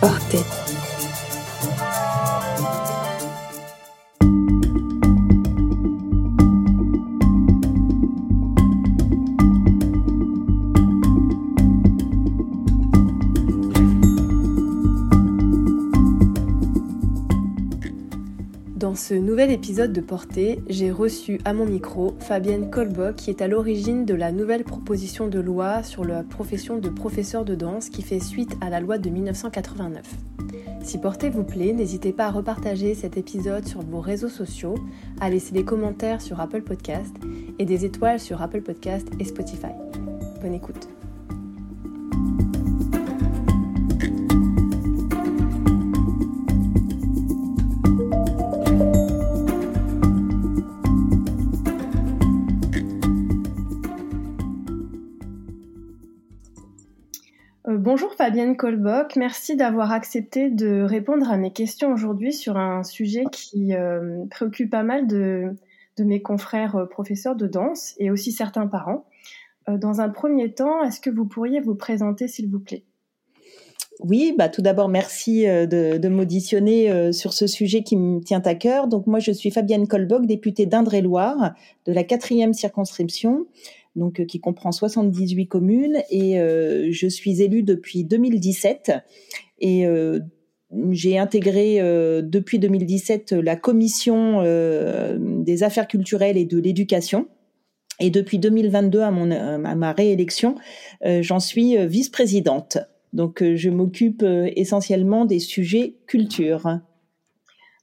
Portée. 0.00 0.59
Nouvel 19.30 19.52
épisode 19.52 19.92
de 19.92 20.00
Portée, 20.00 20.60
j'ai 20.68 20.90
reçu 20.90 21.38
à 21.44 21.52
mon 21.52 21.64
micro 21.64 22.16
Fabienne 22.18 22.68
Colbock 22.68 23.14
qui 23.14 23.30
est 23.30 23.40
à 23.42 23.46
l'origine 23.46 24.04
de 24.04 24.12
la 24.12 24.32
nouvelle 24.32 24.64
proposition 24.64 25.28
de 25.28 25.38
loi 25.38 25.84
sur 25.84 26.04
la 26.04 26.24
profession 26.24 26.78
de 26.78 26.88
professeur 26.88 27.44
de 27.44 27.54
danse 27.54 27.90
qui 27.90 28.02
fait 28.02 28.18
suite 28.18 28.56
à 28.60 28.70
la 28.70 28.80
loi 28.80 28.98
de 28.98 29.08
1989. 29.08 30.02
Si 30.82 30.98
Portée 30.98 31.30
vous 31.30 31.44
plaît, 31.44 31.72
n'hésitez 31.72 32.12
pas 32.12 32.26
à 32.26 32.32
repartager 32.32 32.96
cet 32.96 33.16
épisode 33.16 33.68
sur 33.68 33.82
vos 33.82 34.00
réseaux 34.00 34.28
sociaux, 34.28 34.74
à 35.20 35.30
laisser 35.30 35.52
des 35.52 35.64
commentaires 35.64 36.20
sur 36.20 36.40
Apple 36.40 36.62
Podcast 36.62 37.14
et 37.60 37.64
des 37.64 37.84
étoiles 37.84 38.18
sur 38.18 38.42
Apple 38.42 38.62
Podcast 38.62 39.06
et 39.20 39.24
Spotify. 39.24 39.70
Bonne 40.42 40.54
écoute. 40.54 40.88
Bonjour 57.78 58.12
Fabienne 58.14 58.56
Colbock, 58.56 59.16
merci 59.16 59.56
d'avoir 59.56 59.92
accepté 59.92 60.50
de 60.50 60.82
répondre 60.82 61.30
à 61.30 61.36
mes 61.36 61.52
questions 61.52 61.92
aujourd'hui 61.92 62.32
sur 62.32 62.56
un 62.56 62.82
sujet 62.82 63.24
qui 63.30 63.74
euh, 63.74 64.24
préoccupe 64.30 64.70
pas 64.70 64.82
mal 64.82 65.06
de, 65.06 65.54
mes 65.98 66.22
confrères 66.22 66.76
euh, 66.76 66.86
professeurs 66.86 67.36
de 67.36 67.46
danse 67.46 67.94
et 67.98 68.10
aussi 68.10 68.32
certains 68.32 68.66
parents. 68.66 69.04
dans 69.68 70.00
un 70.00 70.08
premier 70.08 70.52
temps, 70.52 70.82
est-ce 70.82 70.98
que 71.00 71.10
vous 71.10 71.26
pourriez 71.26 71.60
vous 71.60 71.74
présenter 71.74 72.26
s'il 72.26 72.48
vous 72.48 72.60
plaît? 72.60 72.84
Oui, 74.02 74.34
bah 74.36 74.48
tout 74.48 74.62
d'abord 74.62 74.88
merci 74.88 75.44
de, 75.44 75.98
de 75.98 76.08
m'auditionner 76.08 77.12
sur 77.12 77.34
ce 77.34 77.46
sujet 77.46 77.82
qui 77.82 77.98
me 77.98 78.20
tient 78.20 78.40
à 78.46 78.54
cœur. 78.54 78.88
Donc 78.88 79.06
moi 79.06 79.18
je 79.18 79.30
suis 79.30 79.50
Fabienne 79.50 79.86
Colbock, 79.86 80.24
députée 80.24 80.64
d'Indre-et-Loire 80.64 81.52
de 81.84 81.92
la 81.92 82.02
quatrième 82.02 82.54
circonscription 82.54 83.46
donc 83.96 84.20
euh, 84.20 84.24
qui 84.24 84.40
comprend 84.40 84.72
78 84.72 85.46
communes 85.46 85.98
et 86.10 86.40
euh, 86.40 86.88
je 86.90 87.06
suis 87.06 87.42
élue 87.42 87.62
depuis 87.62 88.04
2017 88.04 88.92
et 89.58 89.86
euh, 89.86 90.20
j'ai 90.90 91.18
intégré 91.18 91.80
depuis 92.22 92.60
2017 92.60 93.32
la 93.32 93.56
commission 93.56 94.44
des 95.18 95.62
affaires 95.64 95.88
culturelles 95.88 96.36
et 96.36 96.44
de 96.44 96.60
l'éducation. 96.60 97.26
Et 97.98 98.10
depuis 98.10 98.38
2022, 98.38 99.00
à, 99.00 99.10
mon, 99.10 99.32
à 99.32 99.74
ma 99.74 99.92
réélection, 99.92 100.54
j'en 101.02 101.40
suis 101.40 101.76
vice-présidente. 101.88 102.78
Donc, 103.12 103.42
je 103.42 103.68
m'occupe 103.68 104.24
essentiellement 104.54 105.24
des 105.24 105.40
sujets 105.40 105.96
culture. 106.06 106.78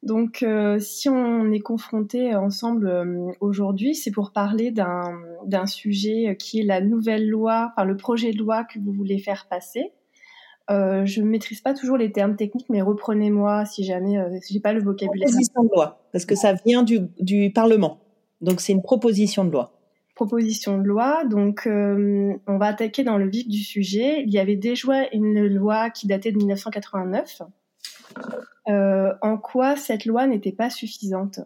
Donc, 0.08 0.42
euh, 0.42 0.80
si 0.80 1.10
on 1.10 1.52
est 1.52 1.60
confronté 1.60 2.34
ensemble 2.34 2.88
euh, 2.88 3.30
aujourd'hui, 3.42 3.94
c'est 3.94 4.12
pour 4.12 4.32
parler 4.32 4.72
d'un 4.72 5.66
sujet 5.66 6.38
qui 6.40 6.62
est 6.62 6.64
la 6.64 6.80
nouvelle 6.80 7.28
loi, 7.28 7.74
enfin 7.74 7.84
le 7.84 7.98
projet 7.98 8.32
de 8.32 8.38
loi 8.38 8.64
que 8.64 8.80
vous 8.80 8.94
voulez 8.94 9.18
faire 9.18 9.48
passer. 9.50 9.92
Euh, 10.70 11.06
je 11.06 11.22
ne 11.22 11.28
maîtrise 11.28 11.60
pas 11.60 11.74
toujours 11.74 11.98
les 11.98 12.14
termes 12.14 12.38
techniques, 12.38 12.70
mais 12.70 12.82
reprenez-moi 12.82 13.66
si 13.66 13.84
jamais 13.84 14.18
si 14.42 14.54
j'ai 14.54 14.62
pas 14.62 14.72
le 14.72 14.82
vocabulaire. 14.82 15.28
Proposition 15.28 15.64
de 15.64 15.70
loi, 15.76 16.08
parce 16.14 16.26
que 16.26 16.36
ça 16.36 16.54
vient 16.66 16.84
du, 16.84 17.02
du 17.20 17.52
Parlement. 17.52 18.00
Donc, 18.40 18.62
c'est 18.62 18.72
une 18.72 18.84
proposition 18.84 19.44
de 19.44 19.52
loi. 19.52 19.74
Proposition 20.16 20.78
de 20.78 20.84
loi. 20.84 21.26
Donc, 21.26 21.68
on 21.68 22.58
va 22.58 22.68
attaquer 22.68 23.04
dans 23.04 23.18
le 23.18 23.28
vif 23.28 23.50
du 23.50 23.60
sujet. 23.60 24.24
Il 24.26 24.32
y 24.32 24.40
avait 24.40 24.56
déjà 24.56 25.10
une 25.12 25.46
loi 25.48 25.90
qui 25.90 26.08
datait 26.08 26.32
de 26.32 26.38
1989 26.38 27.42
euh, 28.18 28.22
en 28.68 29.38
quoi 29.38 29.76
cette 29.76 30.06
loi 30.06 30.28
n'était 30.28 30.52
pas 30.52 30.70
suffisante? 30.70 31.40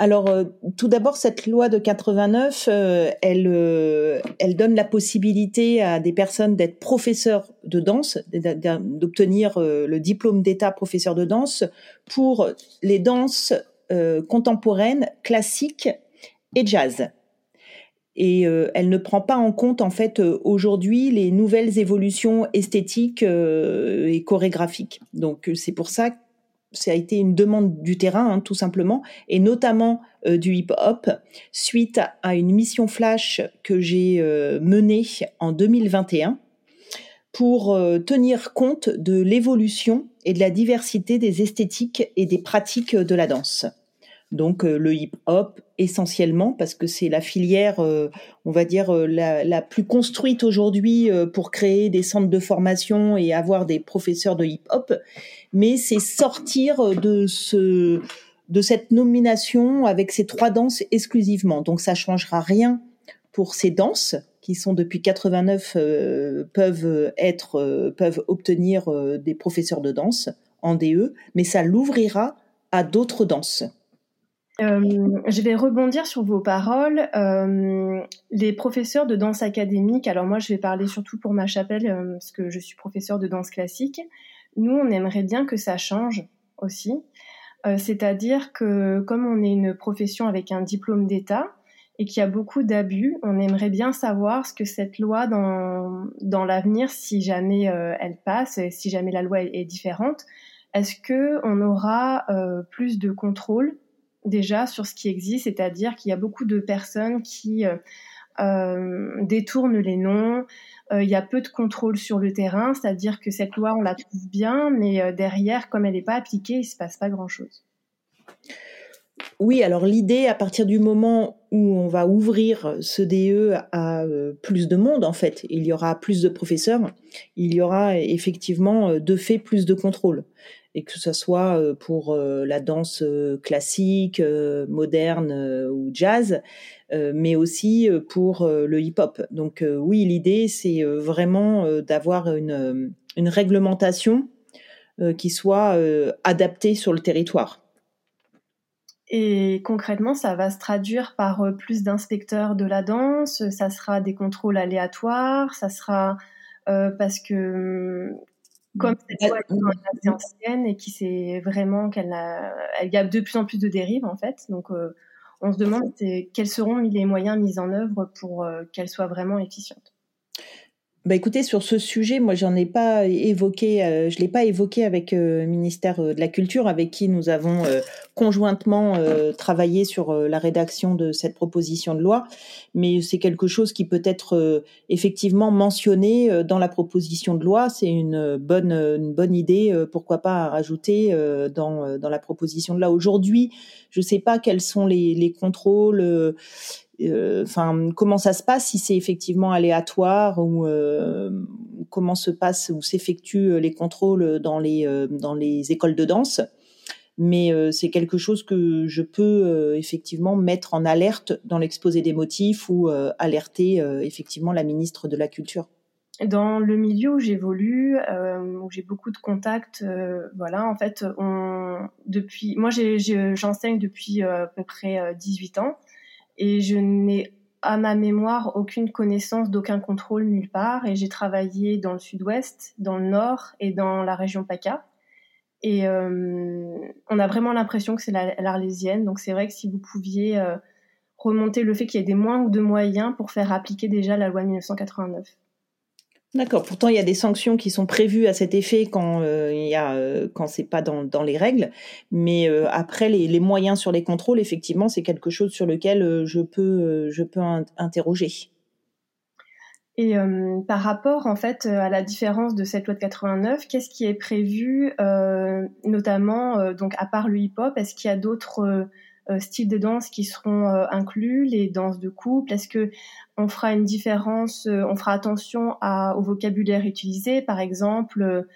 Alors, 0.00 0.30
euh, 0.30 0.44
tout 0.78 0.88
d'abord, 0.88 1.18
cette 1.18 1.46
loi 1.46 1.68
de 1.68 1.76
89, 1.76 2.70
euh, 2.72 3.10
elle, 3.20 4.22
elle 4.38 4.56
donne 4.56 4.74
la 4.74 4.84
possibilité 4.84 5.82
à 5.82 6.00
des 6.00 6.14
personnes 6.14 6.56
d'être 6.56 6.80
professeurs 6.80 7.52
de 7.64 7.80
danse, 7.80 8.16
d'obtenir 8.32 9.60
le 9.60 9.98
diplôme 9.98 10.40
d'État 10.40 10.72
professeur 10.72 11.14
de 11.14 11.26
danse 11.26 11.64
pour 12.10 12.48
les 12.82 12.98
danses 12.98 13.52
contemporaines, 14.28 15.10
classiques 15.22 15.90
et 16.56 16.66
jazz 16.66 17.10
et 18.20 18.46
euh, 18.46 18.70
elle 18.74 18.90
ne 18.90 18.98
prend 18.98 19.22
pas 19.22 19.38
en 19.38 19.50
compte 19.50 19.80
en 19.80 19.88
fait 19.88 20.20
euh, 20.20 20.38
aujourd'hui 20.44 21.10
les 21.10 21.30
nouvelles 21.30 21.78
évolutions 21.78 22.46
esthétiques 22.52 23.22
euh, 23.22 24.08
et 24.08 24.22
chorégraphiques. 24.24 25.00
Donc 25.14 25.50
c'est 25.54 25.72
pour 25.72 25.88
ça 25.88 26.10
que 26.10 26.16
ça 26.72 26.90
a 26.90 26.94
été 26.94 27.16
une 27.16 27.34
demande 27.34 27.80
du 27.80 27.96
terrain 27.96 28.30
hein, 28.30 28.40
tout 28.40 28.54
simplement 28.54 29.02
et 29.28 29.40
notamment 29.40 30.02
du 30.26 30.54
hip-hop 30.54 31.10
suite 31.50 31.98
à, 32.22 32.34
une 32.34 32.52
mission 32.52 32.86
flash 32.86 33.40
que 33.62 33.80
j'ai 33.80 34.22
menée 34.60 35.02
en 35.40 35.50
2021 35.50 36.38
pour 37.32 37.76
tenir 38.06 38.52
compte 38.52 38.90
de 38.90 39.18
l'évolution 39.20 40.06
et 40.26 40.34
de 40.34 40.38
la 40.38 40.50
diversité 40.50 41.18
des 41.18 41.42
esthétiques 41.42 42.12
et 42.16 42.26
des 42.26 42.38
pratiques 42.38 42.94
de 42.94 43.14
la 43.14 43.26
danse 43.26 43.66
donc 44.32 44.64
euh, 44.64 44.78
le 44.78 44.94
hip-hop 44.94 45.60
essentiellement 45.78 46.52
parce 46.52 46.74
que 46.74 46.86
c'est 46.86 47.08
la 47.08 47.20
filière, 47.20 47.80
euh, 47.80 48.08
on 48.44 48.52
va 48.52 48.64
dire, 48.64 48.90
euh, 48.90 49.06
la, 49.06 49.62
plus 49.62 49.84
construite 49.84 50.44
aujourd'hui 50.44 51.10
pour 51.32 51.50
créer 51.50 51.90
des 51.90 52.02
centres 52.02 52.28
de 52.28 52.38
formation 52.38 53.16
et 53.16 53.32
avoir 53.32 53.66
des 53.66 53.80
professeurs 53.80 54.36
de 54.36 54.44
hip-hop, 54.44 54.92
mais 55.52 55.76
c'est 55.76 56.00
sortir 56.00 56.94
de 56.94 57.26
ce 57.26 58.00
de 58.48 58.62
cette 58.62 58.90
nomination 58.90 59.86
avec 59.86 60.10
ces 60.10 60.26
trois 60.26 60.50
danses 60.50 60.82
exclusivement. 60.90 61.62
Donc 61.62 61.80
ça 61.80 61.94
changera 61.94 62.40
rien 62.40 62.80
pour 63.30 63.54
ces 63.54 63.70
danses 63.70 64.16
qui 64.40 64.56
sont 64.56 64.74
depuis 64.74 65.02
89 65.02 65.76
peuvent 66.52 67.12
être 67.16 67.92
peuvent 67.96 68.24
obtenir 68.26 68.90
des 69.20 69.34
professeurs 69.34 69.80
de 69.80 69.92
danse 69.92 70.30
en 70.62 70.74
DE, 70.74 71.14
mais 71.36 71.44
ça 71.44 71.62
l'ouvrira 71.62 72.34
à 72.72 72.82
d'autres 72.82 73.24
danses. 73.24 73.64
Euh, 74.60 75.22
je 75.26 75.42
vais 75.42 75.54
rebondir 75.54 76.06
sur 76.06 76.22
vos 76.22 76.40
paroles. 76.40 77.08
Euh, 77.14 78.00
les 78.30 78.52
professeurs 78.52 79.06
de 79.06 79.16
danse 79.16 79.42
académique, 79.42 80.06
alors 80.06 80.26
moi 80.26 80.38
je 80.38 80.48
vais 80.48 80.58
parler 80.58 80.86
surtout 80.86 81.18
pour 81.18 81.32
ma 81.32 81.46
chapelle 81.46 81.90
euh, 81.90 82.12
parce 82.12 82.30
que 82.30 82.50
je 82.50 82.58
suis 82.58 82.76
professeur 82.76 83.18
de 83.18 83.26
danse 83.26 83.50
classique. 83.50 84.00
Nous, 84.56 84.72
on 84.72 84.90
aimerait 84.90 85.22
bien 85.22 85.46
que 85.46 85.56
ça 85.56 85.76
change 85.76 86.24
aussi. 86.58 86.94
C'est-à-dire 87.76 88.54
que 88.54 89.00
comme 89.00 89.26
on 89.26 89.42
est 89.42 89.52
une 89.52 89.74
profession 89.74 90.26
avec 90.26 90.50
un 90.50 90.62
diplôme 90.62 91.06
d'État 91.06 91.52
et 91.98 92.06
qu'il 92.06 92.22
y 92.22 92.24
a 92.24 92.26
beaucoup 92.26 92.62
d'abus, 92.62 93.18
on 93.22 93.38
aimerait 93.38 93.68
bien 93.68 93.92
savoir 93.92 94.46
ce 94.46 94.54
que 94.54 94.64
cette 94.64 94.98
loi 94.98 95.26
dans, 95.26 96.44
l'avenir, 96.46 96.88
si 96.88 97.20
jamais 97.20 97.64
elle 97.64 98.16
passe, 98.24 98.58
si 98.70 98.88
jamais 98.88 99.12
la 99.12 99.20
loi 99.20 99.42
est, 99.42 99.50
est 99.52 99.66
différente, 99.66 100.24
est-ce 100.72 100.98
que 101.02 101.38
on 101.44 101.60
aura 101.60 102.24
plus 102.70 102.98
de 102.98 103.10
contrôle 103.10 103.76
déjà 104.24 104.66
sur 104.66 104.86
ce 104.86 104.94
qui 104.94 105.08
existe, 105.08 105.44
c'est-à-dire 105.44 105.94
qu'il 105.96 106.10
y 106.10 106.12
a 106.12 106.16
beaucoup 106.16 106.44
de 106.44 106.60
personnes 106.60 107.22
qui 107.22 107.66
euh, 107.66 107.76
euh, 108.40 109.10
détournent 109.22 109.78
les 109.78 109.96
noms. 109.96 110.44
Euh, 110.92 111.02
il 111.02 111.08
y 111.08 111.14
a 111.14 111.22
peu 111.22 111.40
de 111.40 111.48
contrôle 111.48 111.96
sur 111.96 112.18
le 112.18 112.32
terrain, 112.32 112.74
c'est-à-dire 112.74 113.20
que 113.20 113.30
cette 113.30 113.56
loi, 113.56 113.74
on 113.74 113.82
la 113.82 113.94
trouve 113.94 114.28
bien, 114.28 114.70
mais 114.70 115.12
derrière, 115.12 115.68
comme 115.68 115.86
elle 115.86 115.94
n'est 115.94 116.02
pas 116.02 116.14
appliquée, 116.14 116.54
il 116.54 116.64
se 116.64 116.76
passe 116.76 116.96
pas 116.96 117.08
grand-chose. 117.08 117.64
Oui, 119.38 119.62
alors 119.62 119.84
l'idée, 119.84 120.26
à 120.26 120.34
partir 120.34 120.64
du 120.66 120.78
moment 120.78 121.42
où 121.50 121.78
on 121.78 121.88
va 121.88 122.06
ouvrir 122.06 122.76
ce 122.80 123.02
DE 123.02 123.54
à 123.70 124.04
plus 124.42 124.66
de 124.66 124.76
monde, 124.76 125.04
en 125.04 125.12
fait, 125.12 125.46
il 125.50 125.64
y 125.66 125.72
aura 125.72 126.00
plus 126.00 126.22
de 126.22 126.28
professeurs, 126.28 126.90
il 127.36 127.54
y 127.54 127.60
aura 127.60 127.98
effectivement 127.98 128.98
de 128.98 129.16
fait 129.16 129.38
plus 129.38 129.66
de 129.66 129.74
contrôle 129.74 130.24
et 130.74 130.84
que 130.84 130.98
ce 130.98 131.12
soit 131.12 131.58
euh, 131.58 131.74
pour 131.74 132.12
euh, 132.12 132.44
la 132.44 132.60
danse 132.60 133.02
euh, 133.02 133.38
classique, 133.38 134.22
moderne 134.68 135.32
ou 135.70 135.90
jazz, 135.92 136.42
mais 136.92 137.36
aussi 137.36 137.88
pour 138.08 138.48
le 138.48 138.80
hip-hop. 138.80 139.22
Donc 139.30 139.64
oui, 139.64 140.04
l'idée, 140.04 140.48
c'est 140.48 140.82
vraiment 140.82 141.80
d'avoir 141.82 142.34
une, 142.34 142.92
une 143.16 143.28
réglementation 143.28 144.28
qui 145.16 145.30
soit 145.30 145.78
adaptée 146.24 146.74
sur 146.74 146.92
le 146.92 146.98
territoire. 146.98 147.62
Et 149.08 149.62
concrètement, 149.64 150.14
ça 150.14 150.34
va 150.34 150.50
se 150.50 150.58
traduire 150.58 151.14
par 151.16 151.44
plus 151.58 151.84
d'inspecteurs 151.84 152.56
de 152.56 152.64
la 152.64 152.82
danse, 152.82 153.48
ça 153.50 153.70
sera 153.70 154.00
des 154.00 154.14
contrôles 154.14 154.56
aléatoires, 154.56 155.54
ça 155.54 155.68
sera 155.68 156.18
parce 156.66 157.20
que 157.20 158.16
comme 158.78 158.94
cette 159.08 159.30
loi 159.30 159.38
est 159.38 159.98
assez 159.98 160.08
ancienne 160.08 160.66
et 160.66 160.76
qui 160.76 160.90
sait 160.90 161.40
vraiment 161.44 161.90
qu'elle 161.90 162.12
a, 162.12 162.54
elle 162.80 162.92
y 162.92 162.96
a 162.96 163.04
de 163.04 163.20
plus 163.20 163.36
en 163.36 163.44
plus 163.44 163.58
de 163.58 163.68
dérives 163.68 164.04
en 164.04 164.16
fait. 164.16 164.46
Donc 164.48 164.68
on 165.40 165.52
se 165.52 165.58
demande 165.58 165.92
quels 166.32 166.48
seront 166.48 166.78
les 166.78 167.04
moyens 167.04 167.38
mis 167.38 167.58
en 167.58 167.72
œuvre 167.72 168.10
pour 168.18 168.46
qu'elle 168.72 168.88
soit 168.88 169.06
vraiment 169.06 169.38
efficiente. 169.38 169.92
Bah 171.06 171.14
écoutez, 171.14 171.42
sur 171.42 171.62
ce 171.62 171.78
sujet, 171.78 172.20
moi 172.20 172.34
j'en 172.34 172.54
ai 172.54 172.66
pas 172.66 173.06
évoqué, 173.06 173.82
euh, 173.82 174.10
je 174.10 174.18
l'ai 174.18 174.28
pas 174.28 174.44
évoqué 174.44 174.84
avec 174.84 175.12
le 175.12 175.18
euh, 175.18 175.46
ministère 175.46 175.98
euh, 175.98 176.12
de 176.12 176.20
la 176.20 176.28
Culture, 176.28 176.68
avec 176.68 176.90
qui 176.90 177.08
nous 177.08 177.30
avons 177.30 177.62
conjointement 178.14 178.96
travaillé 179.38 179.86
sur 179.86 180.12
la 180.12 180.38
rédaction 180.38 180.94
de 180.94 181.10
cette 181.12 181.34
proposition 181.34 181.94
de 181.94 182.00
loi, 182.00 182.24
mais 182.74 183.00
c'est 183.00 183.18
quelque 183.18 183.46
chose 183.46 183.72
qui 183.72 183.86
peut 183.86 184.02
être 184.04 184.62
effectivement 184.90 185.50
mentionné 185.50 186.44
dans 186.44 186.58
la 186.58 186.68
proposition 186.68 187.34
de 187.34 187.42
loi. 187.42 187.70
C'est 187.70 187.88
une 187.88 188.36
bonne 188.36 188.72
une 188.72 189.14
bonne 189.14 189.34
idée, 189.34 189.74
pourquoi 189.90 190.18
pas 190.18 190.48
rajouter 190.48 191.16
dans 191.54 191.96
dans 191.96 192.10
la 192.10 192.18
proposition 192.18 192.74
de 192.74 192.80
loi. 192.80 192.90
Aujourd'hui, 192.90 193.52
je 193.88 194.02
sais 194.02 194.18
pas 194.18 194.38
quels 194.38 194.60
sont 194.60 194.86
les, 194.86 195.14
les 195.14 195.32
contrôles 195.32 196.34
enfin 197.42 197.90
comment 197.94 198.18
ça 198.18 198.32
se 198.32 198.42
passe 198.42 198.66
si 198.66 198.78
c'est 198.78 198.96
effectivement 198.96 199.52
aléatoire 199.52 200.38
ou 200.38 200.66
euh, 200.66 201.30
comment 201.88 202.14
se 202.14 202.30
passe 202.30 202.70
ou 202.74 202.82
s'effectuent 202.82 203.58
les 203.60 203.72
contrôles 203.72 204.38
dans 204.38 204.58
les 204.58 204.86
euh, 204.86 205.06
dans 205.06 205.34
les 205.34 205.72
écoles 205.72 205.94
de 205.94 206.04
danse 206.04 206.40
mais 207.18 207.52
c'est 207.70 207.90
quelque 207.90 208.16
chose 208.16 208.42
que 208.42 208.86
je 208.86 209.02
peux 209.02 209.74
effectivement 209.76 210.36
mettre 210.36 210.72
en 210.72 210.86
alerte 210.86 211.38
dans 211.44 211.58
l'exposé 211.58 212.00
des 212.00 212.14
motifs 212.14 212.70
ou 212.70 212.88
alerter 213.18 213.76
effectivement 214.00 214.52
la 214.52 214.64
ministre 214.64 215.06
de 215.06 215.18
la 215.18 215.28
Culture. 215.28 215.68
Dans 216.24 216.58
le 216.58 216.78
milieu 216.78 217.16
où 217.16 217.18
j'évolue, 217.18 217.98
où 217.98 218.70
j'ai 218.70 218.80
beaucoup 218.80 219.10
de 219.10 219.18
contacts, 219.18 219.84
voilà, 220.34 220.66
en 220.66 220.76
fait, 220.76 221.04
depuis, 222.06 222.56
moi 222.56 222.70
j'enseigne 222.70 223.78
depuis 223.78 224.22
à 224.22 224.46
peu 224.46 224.64
près 224.64 225.14
18 225.14 225.58
ans 225.58 225.76
et 226.38 226.60
je 226.60 226.76
n'ai 226.76 227.32
à 227.62 227.76
ma 227.76 227.94
mémoire 227.94 228.56
aucune 228.56 228.90
connaissance 228.90 229.50
d'aucun 229.50 229.80
contrôle 229.80 230.24
nulle 230.24 230.48
part 230.48 230.86
et 230.86 230.96
j'ai 230.96 231.08
travaillé 231.08 231.76
dans 231.76 231.92
le 231.92 231.98
sud-ouest, 231.98 232.74
dans 232.78 232.96
le 232.96 233.08
nord 233.08 233.52
et 233.60 233.72
dans 233.72 234.02
la 234.02 234.14
région 234.14 234.44
PACA. 234.44 234.86
Et 235.62 235.86
euh, 235.86 236.78
on 237.10 237.18
a 237.18 237.26
vraiment 237.26 237.52
l'impression 237.52 237.96
que 237.96 238.02
c'est 238.02 238.12
l'Arlésienne. 238.12 239.04
Donc 239.04 239.18
c'est 239.18 239.32
vrai 239.32 239.46
que 239.46 239.52
si 239.52 239.70
vous 239.70 239.78
pouviez 239.78 240.38
euh, 240.38 240.56
remonter 241.18 241.62
le 241.62 241.74
fait 241.74 241.86
qu'il 241.86 242.00
y 242.00 242.02
ait 242.02 242.06
des 242.06 242.14
moins 242.14 242.44
de 242.44 242.60
moyens 242.60 243.14
pour 243.14 243.30
faire 243.30 243.52
appliquer 243.52 243.88
déjà 243.88 244.16
la 244.16 244.28
loi 244.28 244.40
de 244.40 244.46
1989. 244.46 245.28
D'accord. 246.32 246.62
Pourtant, 246.62 246.86
il 246.86 246.94
y 246.94 246.98
a 246.98 247.02
des 247.02 247.14
sanctions 247.14 247.56
qui 247.56 247.70
sont 247.70 247.86
prévues 247.86 248.28
à 248.28 248.32
cet 248.32 248.54
effet 248.54 248.86
quand 248.86 249.20
euh, 249.20 249.52
il 249.52 249.68
y 249.68 249.74
a 249.74 249.94
euh, 249.94 250.28
quand 250.32 250.46
c'est 250.46 250.62
pas 250.62 250.80
dans, 250.80 251.02
dans, 251.02 251.24
les 251.24 251.36
règles. 251.36 251.72
Mais 252.12 252.48
euh, 252.48 252.68
après, 252.70 253.08
les, 253.08 253.26
les, 253.26 253.40
moyens 253.40 253.80
sur 253.80 253.90
les 253.90 254.04
contrôles, 254.04 254.38
effectivement, 254.38 254.88
c'est 254.88 255.02
quelque 255.02 255.28
chose 255.28 255.50
sur 255.50 255.66
lequel 255.66 256.24
je 256.26 256.40
peux 256.40 257.10
je 257.10 257.24
peux 257.24 257.40
interroger. 257.76 258.50
Et 259.96 260.14
par 260.66 260.80
rapport 260.80 261.26
en 261.26 261.36
fait 261.36 261.66
à 261.66 261.90
la 261.90 262.02
différence 262.02 262.54
de 262.54 262.64
cette 262.64 262.86
loi 262.86 262.94
de 262.94 263.00
89, 263.00 263.66
qu'est-ce 263.68 263.90
qui 263.90 264.06
est 264.06 264.14
prévu, 264.14 264.94
notamment 265.84 266.72
donc 266.72 266.94
à 266.96 267.04
part 267.04 267.28
le 267.28 267.38
hip-hop, 267.38 267.74
est-ce 267.76 267.94
qu'il 267.94 268.08
y 268.08 268.12
a 268.12 268.16
d'autres 268.16 268.60
euh, 268.60 268.84
styles 269.38 269.68
de 269.68 269.78
danse 269.78 270.08
qui 270.08 270.24
seront 270.24 270.68
euh, 270.68 270.86
inclus, 270.90 271.44
les 271.44 271.68
danses 271.68 271.98
de 271.98 272.08
couple? 272.08 272.52
Est-ce 272.52 272.68
que 272.68 272.90
on 273.36 273.48
fera 273.48 273.72
une 273.72 273.84
différence, 273.84 274.66
euh, 274.66 274.84
on 274.84 274.96
fera 274.96 275.12
attention 275.12 275.76
au 275.80 276.22
vocabulaire 276.22 276.84
utilisé, 276.84 277.42
par 277.42 277.60
exemple, 277.60 278.46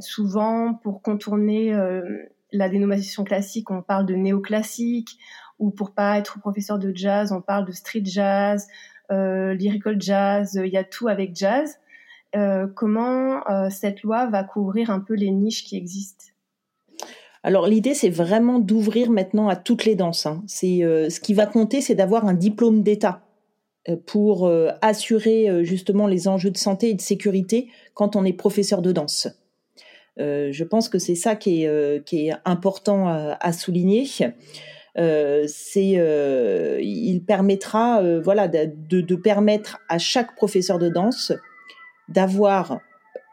souvent 0.00 0.74
pour 0.74 1.00
contourner 1.00 1.72
la 2.52 2.68
dénomination 2.68 3.22
classique, 3.22 3.70
on 3.70 3.82
parle 3.82 4.06
de 4.06 4.14
néoclassique, 4.14 5.18
ou 5.60 5.70
pour 5.70 5.92
pas 5.92 6.18
être 6.18 6.40
professeur 6.40 6.78
de 6.78 6.92
jazz, 6.94 7.30
on 7.30 7.40
parle 7.40 7.66
de 7.66 7.72
street 7.72 8.02
jazz, 8.04 8.66
lyrical 9.10 10.00
jazz, 10.00 10.60
il 10.62 10.72
y 10.72 10.76
a 10.76 10.82
tout 10.82 11.06
avec 11.06 11.36
jazz. 11.36 11.78
comment 12.74 13.42
cette 13.70 14.02
loi 14.02 14.26
va 14.26 14.42
couvrir 14.42 14.90
un 14.90 14.98
peu 14.98 15.14
les 15.14 15.30
niches 15.30 15.62
qui 15.62 15.76
existent? 15.76 16.35
Alors 17.46 17.68
l'idée, 17.68 17.94
c'est 17.94 18.10
vraiment 18.10 18.58
d'ouvrir 18.58 19.08
maintenant 19.08 19.48
à 19.48 19.54
toutes 19.54 19.84
les 19.84 19.94
danses. 19.94 20.26
Hein. 20.26 20.42
Euh, 20.64 21.08
ce 21.08 21.20
qui 21.20 21.32
va 21.32 21.46
compter, 21.46 21.80
c'est 21.80 21.94
d'avoir 21.94 22.26
un 22.26 22.34
diplôme 22.34 22.82
d'État 22.82 23.22
euh, 23.88 23.94
pour 24.04 24.48
euh, 24.48 24.70
assurer 24.82 25.64
justement 25.64 26.08
les 26.08 26.26
enjeux 26.26 26.50
de 26.50 26.58
santé 26.58 26.90
et 26.90 26.94
de 26.94 27.00
sécurité 27.00 27.68
quand 27.94 28.16
on 28.16 28.24
est 28.24 28.32
professeur 28.32 28.82
de 28.82 28.90
danse. 28.90 29.28
je 30.18 30.64
pense 30.64 30.88
que 30.88 30.98
c'est 30.98 31.14
ça 31.14 31.36
qui 31.36 31.62
est, 31.62 32.32
important 32.44 33.06
à, 33.06 33.52
souligner. 33.52 34.06
c'est, 34.96 36.00
il 36.82 37.20
permettra, 37.28 38.02
voilà, 38.18 38.48
de, 38.48 39.14
permettre 39.14 39.78
à 39.88 39.98
chaque 39.98 40.34
professeur 40.34 40.80
de 40.80 40.88
danse 40.88 41.32
d'avoir 42.08 42.80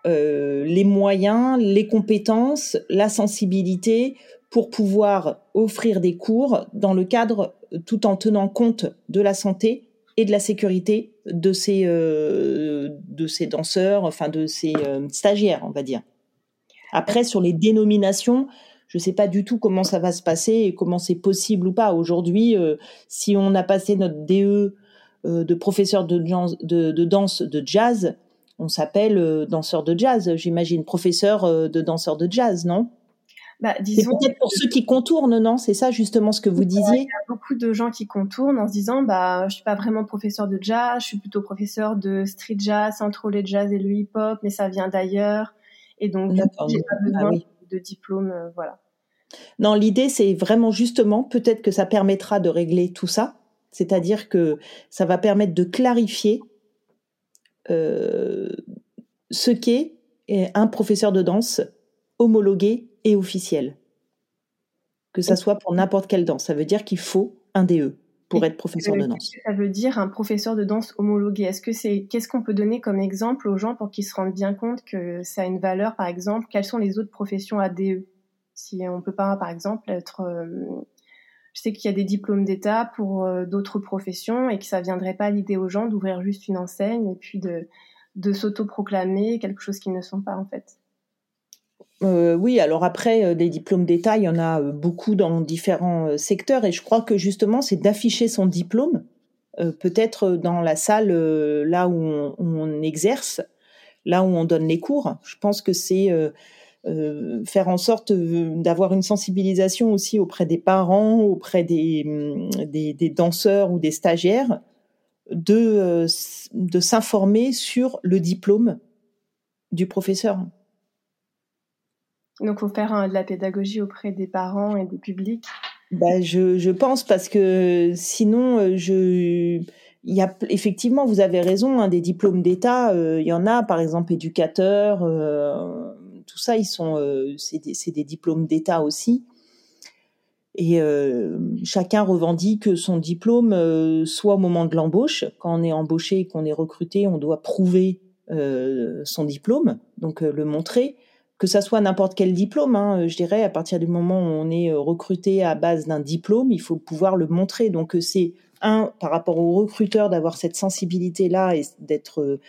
euh, 0.05 0.65
les 0.65 0.83
moyens, 0.83 1.57
les 1.61 1.87
compétences, 1.87 2.77
la 2.89 3.07
sensibilité 3.07 4.17
pour 4.49 4.69
pouvoir 4.69 5.39
offrir 5.53 6.01
des 6.01 6.17
cours 6.17 6.67
dans 6.73 6.93
le 6.93 7.05
cadre 7.05 7.55
tout 7.85 8.05
en 8.05 8.17
tenant 8.17 8.49
compte 8.49 8.85
de 9.07 9.21
la 9.21 9.33
santé 9.33 9.87
et 10.17 10.25
de 10.25 10.31
la 10.31 10.39
sécurité 10.39 11.13
de 11.25 11.53
ces 11.53 11.83
euh, 11.85 12.89
de 13.07 13.27
ces 13.27 13.47
danseurs, 13.47 14.03
enfin 14.03 14.27
de 14.27 14.45
ces 14.45 14.73
euh, 14.85 15.07
stagiaires, 15.09 15.61
on 15.63 15.71
va 15.71 15.83
dire. 15.83 16.01
Après 16.91 17.23
sur 17.23 17.39
les 17.39 17.53
dénominations, 17.53 18.47
je 18.87 18.97
ne 18.97 19.01
sais 19.01 19.13
pas 19.13 19.27
du 19.27 19.45
tout 19.45 19.57
comment 19.57 19.85
ça 19.85 19.99
va 19.99 20.11
se 20.11 20.21
passer 20.21 20.53
et 20.53 20.75
comment 20.75 20.99
c'est 20.99 21.15
possible 21.15 21.67
ou 21.67 21.71
pas. 21.71 21.93
Aujourd'hui, 21.93 22.55
si 23.07 23.35
on 23.37 23.55
a 23.55 23.63
passé 23.63 23.95
notre 23.95 24.25
DE 24.25 24.75
de 25.23 25.53
professeur 25.55 26.05
de, 26.05 26.17
de 26.91 27.03
danse 27.05 27.41
de 27.41 27.63
jazz, 27.65 28.15
on 28.63 28.69
s'appelle 28.69 29.17
euh, 29.17 29.45
danseur 29.45 29.83
de 29.83 29.97
jazz, 29.97 30.35
j'imagine, 30.35 30.85
professeur 30.85 31.43
euh, 31.43 31.67
de 31.67 31.81
danseur 31.81 32.15
de 32.15 32.27
jazz, 32.31 32.65
non? 32.65 32.89
Bah, 33.59 33.75
c'est 33.85 34.03
peut-être 34.03 34.37
pour 34.39 34.51
ceux 34.51 34.67
qui 34.67 34.85
contournent, 34.85 35.37
non? 35.37 35.57
C'est 35.57 35.73
ça 35.73 35.91
justement 35.91 36.31
ce 36.31 36.41
que 36.41 36.49
vous 36.49 36.65
disiez? 36.65 36.97
Il 36.97 37.03
y 37.03 37.05
a 37.05 37.25
beaucoup 37.27 37.55
de 37.55 37.71
gens 37.71 37.91
qui 37.91 38.07
contournent 38.07 38.57
en 38.57 38.67
se 38.67 38.73
disant 38.73 39.03
bah 39.03 39.47
je 39.47 39.55
suis 39.55 39.63
pas 39.63 39.75
vraiment 39.75 40.03
professeur 40.03 40.47
de 40.47 40.57
jazz, 40.59 41.01
je 41.01 41.07
suis 41.07 41.17
plutôt 41.17 41.41
professeur 41.41 41.95
de 41.95 42.25
street 42.25 42.57
jazz, 42.57 43.01
entre 43.01 43.29
les 43.29 43.45
jazz 43.45 43.71
et 43.71 43.79
le 43.79 43.91
hip-hop, 43.91 44.39
mais 44.43 44.49
ça 44.49 44.69
vient 44.69 44.87
d'ailleurs. 44.87 45.53
Et 45.99 46.09
donc 46.09 46.33
j'ai 46.33 46.41
pas 46.41 46.95
besoin 47.03 47.31
ah 47.33 47.65
de 47.71 47.77
diplôme, 47.77 48.31
euh, 48.31 48.49
voilà. 48.55 48.79
Non, 49.59 49.75
l'idée 49.75 50.09
c'est 50.09 50.33
vraiment 50.33 50.71
justement 50.71 51.23
peut-être 51.23 51.61
que 51.61 51.71
ça 51.71 51.85
permettra 51.85 52.39
de 52.39 52.49
régler 52.49 52.91
tout 52.91 53.07
ça, 53.07 53.35
c'est-à-dire 53.71 54.29
que 54.29 54.57
ça 54.89 55.05
va 55.05 55.17
permettre 55.17 55.53
de 55.53 55.63
clarifier 55.63 56.41
ce 57.69 59.51
qu'est 59.51 59.95
un 60.29 60.67
professeur 60.67 61.11
de 61.11 61.21
danse 61.21 61.61
homologué 62.19 62.89
et 63.03 63.15
officiel. 63.15 63.77
Que 65.11 65.21
ça 65.21 65.35
soit 65.35 65.59
pour 65.59 65.73
n'importe 65.73 66.07
quelle 66.07 66.25
danse. 66.25 66.45
Ça 66.45 66.53
veut 66.53 66.65
dire 66.65 66.83
qu'il 66.83 66.97
faut 66.97 67.35
un 67.53 67.63
DE 67.63 67.97
pour 68.29 68.43
être 68.45 68.57
professeur 68.57 68.95
de 68.95 69.05
danse. 69.05 69.31
Ça 69.45 69.53
veut 69.53 69.69
dire 69.69 69.99
un 69.99 70.07
professeur 70.07 70.55
de 70.55 70.63
danse 70.63 70.95
homologué. 70.97 71.43
Est-ce 71.43 71.61
que 71.61 71.71
c'est 71.71 72.05
qu'est-ce 72.09 72.27
qu'on 72.27 72.41
peut 72.41 72.55
donner 72.55 72.81
comme 72.81 72.99
exemple 72.99 73.47
aux 73.47 73.57
gens 73.57 73.75
pour 73.75 73.91
qu'ils 73.91 74.05
se 74.05 74.15
rendent 74.15 74.33
bien 74.33 74.55
compte 74.55 74.83
que 74.83 75.21
ça 75.21 75.43
a 75.43 75.45
une 75.45 75.59
valeur, 75.59 75.95
par 75.95 76.07
exemple? 76.07 76.47
Quelles 76.49 76.65
sont 76.65 76.79
les 76.79 76.97
autres 76.97 77.11
professions 77.11 77.59
à 77.59 77.69
DE 77.69 78.05
Si 78.55 78.81
on 78.89 79.01
peut 79.01 79.13
pas, 79.13 79.37
par 79.37 79.49
exemple, 79.49 79.91
être 79.91 80.21
euh, 80.21 80.47
je 81.53 81.61
sais 81.61 81.71
qu'il 81.71 81.89
y 81.89 81.93
a 81.93 81.95
des 81.95 82.03
diplômes 82.03 82.45
d'État 82.45 82.91
pour 82.95 83.23
euh, 83.23 83.45
d'autres 83.45 83.79
professions 83.79 84.49
et 84.49 84.57
que 84.57 84.65
ça 84.65 84.81
viendrait 84.81 85.13
pas 85.13 85.29
l'idée 85.29 85.55
aux 85.55 85.69
gens 85.69 85.85
d'ouvrir 85.85 86.21
juste 86.21 86.47
une 86.47 86.57
enseigne 86.57 87.11
et 87.11 87.15
puis 87.15 87.39
de, 87.39 88.33
s'autoproclamer 88.33 89.39
quelque 89.39 89.61
chose 89.61 89.79
qu'ils 89.79 89.93
ne 89.93 90.01
sont 90.01 90.21
pas 90.21 90.35
en 90.35 90.45
fait. 90.45 90.77
Euh, 92.01 92.35
oui, 92.35 92.59
alors 92.59 92.83
après, 92.83 93.23
euh, 93.23 93.35
des 93.35 93.49
diplômes 93.49 93.85
d'État, 93.85 94.17
il 94.17 94.23
y 94.23 94.29
en 94.29 94.39
a 94.39 94.61
beaucoup 94.61 95.15
dans 95.15 95.41
différents 95.41 96.17
secteurs 96.17 96.65
et 96.65 96.71
je 96.71 96.81
crois 96.81 97.01
que 97.01 97.17
justement, 97.17 97.61
c'est 97.61 97.77
d'afficher 97.77 98.27
son 98.27 98.47
diplôme, 98.47 99.03
peut-être 99.79 100.31
dans 100.31 100.61
la 100.61 100.75
salle 100.75 101.11
là 101.11 101.87
où 101.87 102.33
on, 102.39 102.81
exerce, 102.81 103.39
là 104.03 104.23
où 104.23 104.25
on 104.25 104.45
donne 104.45 104.67
les 104.67 104.79
cours. 104.79 105.17
Je 105.21 105.35
pense 105.39 105.61
que 105.61 105.73
c'est 105.73 106.09
euh, 106.85 107.45
faire 107.45 107.69
en 107.69 107.77
sorte 107.77 108.11
euh, 108.11 108.55
d'avoir 108.57 108.91
une 108.91 109.03
sensibilisation 109.03 109.93
aussi 109.93 110.19
auprès 110.19 110.45
des 110.45 110.57
parents, 110.57 111.21
auprès 111.21 111.63
des, 111.63 112.03
mm, 112.05 112.65
des, 112.65 112.93
des 112.93 113.09
danseurs 113.09 113.71
ou 113.71 113.79
des 113.79 113.91
stagiaires, 113.91 114.59
de, 115.31 115.55
euh, 115.55 116.07
de 116.51 116.79
s'informer 116.81 117.53
sur 117.53 118.01
le 118.03 118.19
diplôme 118.19 118.79
du 119.71 119.87
professeur. 119.87 120.39
Donc, 122.41 122.59
faut 122.59 122.67
faire 122.67 123.07
de 123.07 123.13
la 123.13 123.23
pédagogie 123.23 123.79
auprès 123.79 124.11
des 124.11 124.27
parents 124.27 124.75
et 124.75 124.85
du 124.85 124.97
public. 124.97 125.45
Bah, 125.91 126.19
je, 126.19 126.57
je 126.57 126.71
pense 126.71 127.05
parce 127.05 127.29
que 127.29 127.93
sinon, 127.95 128.75
je 128.75 129.61
il 130.05 130.15
y 130.15 130.21
a 130.21 130.35
effectivement, 130.49 131.05
vous 131.05 131.21
avez 131.21 131.39
raison, 131.39 131.79
hein, 131.79 131.87
des 131.87 132.01
diplômes 132.01 132.41
d'État, 132.41 132.93
il 132.93 133.25
y 133.25 133.31
en 133.31 133.47
a, 133.47 133.63
par 133.63 133.79
exemple 133.79 134.11
éducateur, 134.11 135.01
tout 136.33 136.39
ça, 136.39 136.57
ils 136.57 136.65
sont, 136.65 136.97
c'est 137.37 137.91
des, 137.91 138.03
diplômes 138.03 138.47
d'État 138.47 138.81
aussi. 138.81 139.23
Et 140.55 140.81
euh, 140.81 141.37
chacun 141.63 142.01
revendique 142.01 142.75
son 142.75 142.97
diplôme, 142.97 143.53
euh, 143.53 144.05
soit 144.05 144.33
au 144.33 144.37
moment 144.39 144.65
de 144.65 144.75
l'embauche, 144.75 145.25
quand 145.37 145.59
on 145.59 145.63
est 145.63 145.71
embauché 145.71 146.21
et 146.21 146.27
qu'on 146.27 146.43
est 146.43 146.53
recruté, 146.53 147.05
on 147.05 147.19
doit 147.19 147.43
prouver 147.43 148.01
euh, 148.31 149.01
son 149.03 149.25
diplôme, 149.25 149.77
donc 149.99 150.21
le 150.21 150.45
montrer, 150.45 150.95
que 151.37 151.45
ça 151.45 151.61
soit 151.61 151.81
n'importe 151.81 152.15
quel 152.15 152.33
diplôme. 152.33 152.75
Hein, 152.75 153.07
je 153.07 153.15
dirais, 153.15 153.43
à 153.43 153.49
partir 153.49 153.77
du 153.77 153.87
moment 153.87 154.19
où 154.19 154.31
on 154.31 154.49
est 154.49 154.73
recruté 154.73 155.43
à 155.43 155.53
base 155.53 155.85
d'un 155.85 155.99
diplôme, 155.99 156.51
il 156.51 156.61
faut 156.61 156.77
pouvoir 156.77 157.15
le 157.15 157.27
montrer. 157.27 157.69
Donc 157.69 157.95
c'est 157.99 158.33
un 158.59 158.91
par 158.99 159.11
rapport 159.11 159.37
au 159.37 159.53
recruteur 159.53 160.09
d'avoir 160.09 160.37
cette 160.37 160.55
sensibilité 160.55 161.29
là 161.29 161.55
et 161.55 161.63
d'être 161.79 162.39